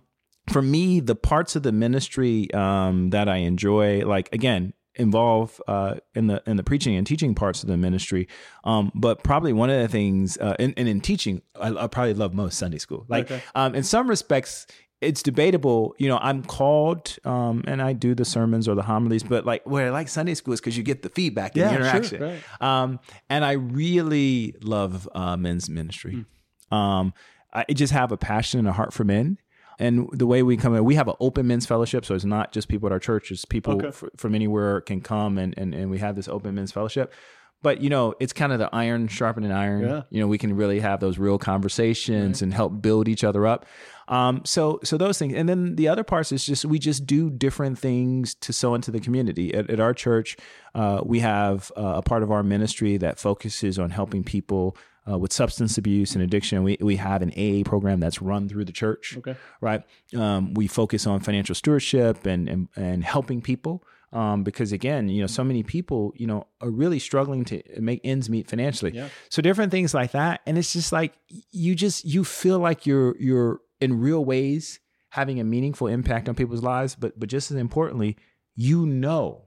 [0.53, 5.97] for me, the parts of the ministry um, that I enjoy, like again, involve uh,
[6.15, 8.29] in the in the preaching and teaching parts of the ministry.
[8.65, 12.15] Um, but probably one of the things, uh, and, and in teaching, I, I probably
[12.15, 13.05] love most Sunday school.
[13.09, 13.43] Like Okay.
[13.55, 14.67] um, in some respects,
[15.01, 15.95] it's debatable.
[15.99, 19.65] You know, I'm called, um, and I do the sermons or the homilies, but like
[19.67, 21.83] what I like Sunday school is because you get the feedback and Yeah, the sure,
[21.85, 22.23] interaction.
[22.23, 22.43] right.
[22.61, 26.25] Um, and I really love uh, men's ministry.
[26.71, 27.13] Um,
[27.53, 29.39] I just have a passion and a heart for men.
[29.79, 32.07] And the way we come in, we have an open men's fellowship.
[32.07, 33.89] So it's not just people at our church, it's people Okay.
[33.89, 37.13] f- from anywhere can come and, and, and we have this open men's fellowship.
[37.63, 39.83] But, you know, it's kind of the iron sharpening iron.
[39.83, 40.03] Yeah.
[40.11, 43.67] You know, we can really have those real conversations and help build each other up.
[44.09, 45.35] Um, so, so those things.
[45.35, 48.91] And then the other parts is just, we just do different things to sow into
[48.91, 49.53] the community.
[49.55, 50.37] At, at our church,
[50.75, 54.77] uh, we have uh, a part of our ministry that focuses on helping people
[55.11, 56.63] uh, with substance abuse and addiction.
[56.63, 59.37] We, we have an AA program that's run through the church Okay.
[59.61, 59.83] right?
[60.17, 65.21] Um, we focus on financial stewardship and and, and helping people um, because again, you
[65.21, 68.93] know, so many people, you know, are really struggling to make ends meet financially.
[68.93, 69.09] Yeah.
[69.29, 71.13] So different things like that, and it's just like
[71.51, 76.35] you just you feel like you're you're in real ways having a meaningful impact on
[76.35, 78.17] people's lives, but but just as importantly,
[78.55, 79.43] you know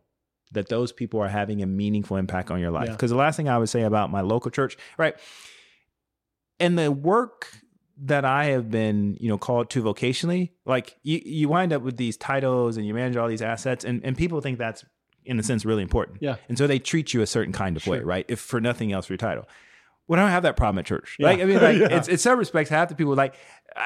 [0.51, 2.87] that those people are having a meaningful impact on your life.
[2.87, 2.93] Yeah.
[2.93, 5.15] Because the last thing I would say about my local church, right?
[6.59, 7.47] And the work
[8.03, 11.97] that I have been, you know, called to vocationally, like you, you wind up with
[11.97, 14.83] these titles and you manage all these assets, and, and people think that's
[15.25, 16.17] in a sense really important.
[16.21, 16.37] Yeah.
[16.47, 18.25] And so they treat you a certain kind of way, right?
[18.27, 19.47] If for nothing else for your title.
[20.17, 21.17] I don't have that problem at church.
[21.19, 21.27] Yeah.
[21.27, 21.97] Like, I mean, like, Yeah.
[21.97, 23.35] it's in some respects, half the people like,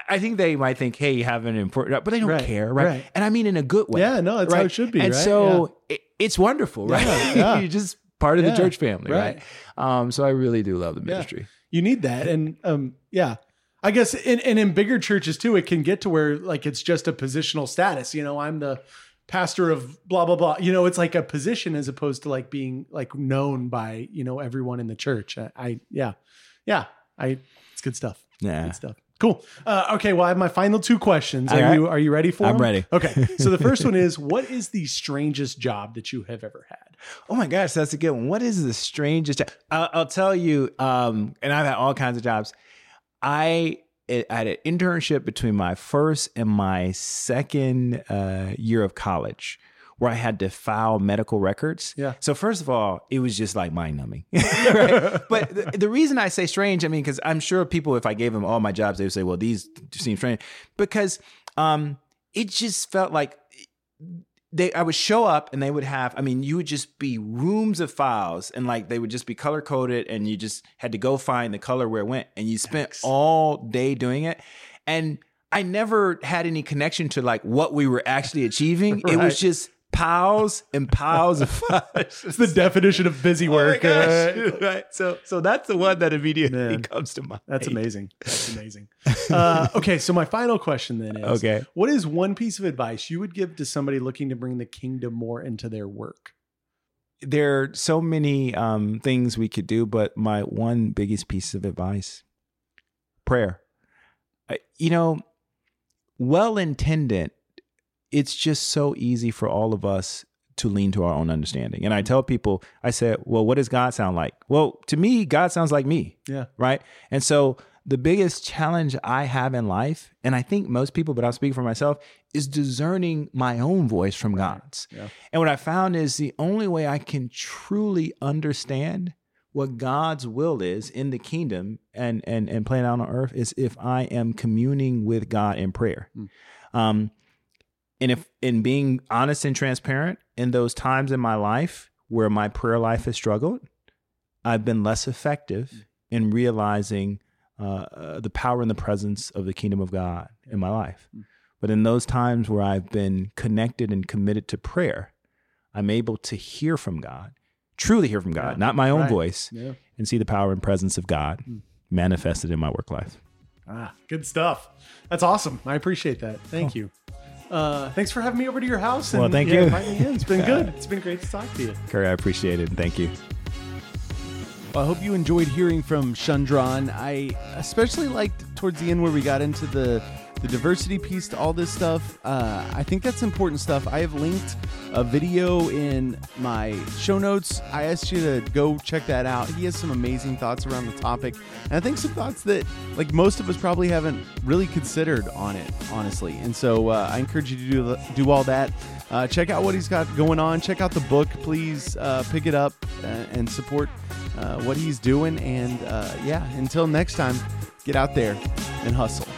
[0.09, 2.73] I- think they might think, hey, you have an important, but they don't Right, care,
[2.73, 2.85] right?
[2.85, 3.05] right.
[3.13, 3.99] And I mean in a good way.
[4.01, 5.23] Yeah, no, that's how it should be, And right?
[5.23, 7.05] so it, it's wonderful, right?
[7.05, 7.59] Yeah, yeah.
[7.59, 9.41] You're just part of Yeah, the church family, right?
[9.77, 9.99] right.
[9.99, 11.07] Um, so I really do love the Yeah.
[11.07, 11.47] ministry.
[11.71, 13.35] you need that and um yeah
[13.81, 16.83] i guess in, and in bigger churches too it can get to where like it's
[16.83, 18.79] just a positional status you know i'm the
[19.27, 22.49] pastor of blah blah blah you know it's like a position as opposed to like
[22.49, 26.13] being like known by you know everyone in the church i, I yeah
[26.65, 26.85] yeah
[27.17, 27.37] i
[27.71, 28.65] it's good stuff Yeah.
[28.65, 31.73] good stuff cool uh, okay well i have my final two questions are right.
[31.73, 32.61] you are you ready for I'm them?
[32.61, 32.85] ready.
[32.91, 36.65] okay so the first one is what is the strangest job that you have ever
[36.69, 36.79] had
[37.29, 38.29] Oh my gosh, that's a good one.
[38.29, 39.49] What is the strangest job?
[39.69, 42.53] I'll, I'll tell you, um, and I've had all kinds of jobs.
[43.21, 43.79] I,
[44.09, 49.59] I had an internship between my first and my second uh, year of college
[49.97, 51.93] where I had to file medical records.
[51.95, 52.15] Yeah.
[52.19, 54.25] So first of all, it was just like mind numbing.
[54.33, 55.21] right?
[55.29, 58.13] But the, the reason I say strange, I mean, because I'm sure people, if I
[58.13, 60.41] gave them all my jobs, they would say, well, these seem strange.
[60.77, 61.19] Because
[61.55, 61.97] um,
[62.33, 63.37] it just felt like
[64.53, 67.17] they I would show up and they would have I mean you would just be
[67.17, 70.91] rooms of files and like they would just be color coded and you just had
[70.91, 74.39] to go find the color where it went and you spent all day doing it.
[74.85, 75.17] And
[75.51, 79.01] I never had any connection to like what we were actually achieving.
[79.07, 83.81] It was just piles and piles of files it's the definition of busy Oh work
[83.81, 83.91] gosh.
[84.35, 86.81] uh, right so so that's the one that immediately Man.
[86.81, 88.11] comes to mind That's amazing.
[88.19, 88.87] That's amazing.
[89.29, 91.63] Uh, okay, so my final question then is Okay.
[91.75, 94.65] What is one piece of advice you would give to somebody looking to bring the
[94.65, 96.33] kingdom more into their work?
[97.21, 101.63] there are so many um, things we could do, but my one biggest piece of
[101.63, 102.23] advice
[103.25, 103.61] prayer.
[104.49, 105.19] I- you know,
[106.17, 107.31] well intended,
[108.13, 110.25] it's just so easy for all of us
[110.57, 111.83] to lean to our own understanding.
[111.83, 114.35] And I tell people, I said, well, what does God sound like?
[114.47, 116.45] Well, to me, God sounds like me Yeah.
[116.57, 116.81] right?
[117.09, 121.25] And so the biggest challenge I have in life, and I think most people, but
[121.25, 121.97] I'll speak for myself,
[122.33, 124.87] is discerning my own voice from God's.
[124.91, 125.07] Yeah.
[125.33, 129.13] And what I found is the only way I can truly understand
[129.53, 133.53] what God's will is in the kingdom and and and playing out on earth is
[133.55, 136.09] if I am communing with God in prayer.
[136.17, 136.29] Mm.
[136.73, 137.11] Um,
[138.03, 142.49] and if in being honest and transparent in those times in my life where my
[142.49, 143.61] prayer life has struggled,
[144.43, 147.21] I've been less effective in realizing
[147.57, 151.07] uh, uh, the power and the presence of the kingdom of God in my life.
[151.15, 151.23] Mm.
[151.61, 155.13] But in those times where I've been connected and committed to prayer,
[155.73, 157.31] I'm able to hear from God,
[157.77, 158.65] truly hear from God, Yeah.
[158.65, 159.09] not my own Right.
[159.09, 159.73] voice, Yeah.
[159.97, 161.61] and see the power and presence of God Mm.
[161.89, 163.17] manifested in my work life.
[163.65, 164.69] Ah, good stuff.
[165.09, 165.61] That's awesome.
[165.65, 166.41] I appreciate that.
[166.41, 166.91] Thank you.
[167.53, 169.13] Uh, thanks for having me over to your house.
[169.13, 169.61] And, Well, thank yeah, you.
[169.65, 170.15] inviting me in.
[170.15, 170.69] It's been good.
[170.69, 171.73] It's been great to talk to you.
[171.87, 173.11] Curry, I appreciate it and thank you.
[174.73, 176.89] Well, I hope you enjoyed hearing from Shundrawn.
[176.89, 180.01] I especially liked towards the end where we got into the
[180.43, 182.19] the diversity piece to all this stuff.
[182.23, 183.87] Uh, I think that's important stuff.
[183.87, 184.57] I have linked
[184.91, 187.61] a video in my show notes.
[187.71, 189.47] I asked you to go check that out.
[189.47, 192.65] He has some amazing thoughts around the topic, and I think some thoughts that
[192.97, 196.37] like most of us probably haven't really considered on it, honestly.
[196.39, 198.71] And so uh, I encourage you to do do all that.
[199.09, 200.59] Uh, check out what he's got going on.
[200.59, 201.29] Check out the book.
[201.41, 202.73] Please uh, pick it up
[203.03, 203.87] uh, and support
[204.37, 205.39] uh, what he's doing.
[205.39, 207.37] And uh, yeah, until next time,
[207.85, 208.37] get out there
[208.83, 209.32] and hustle.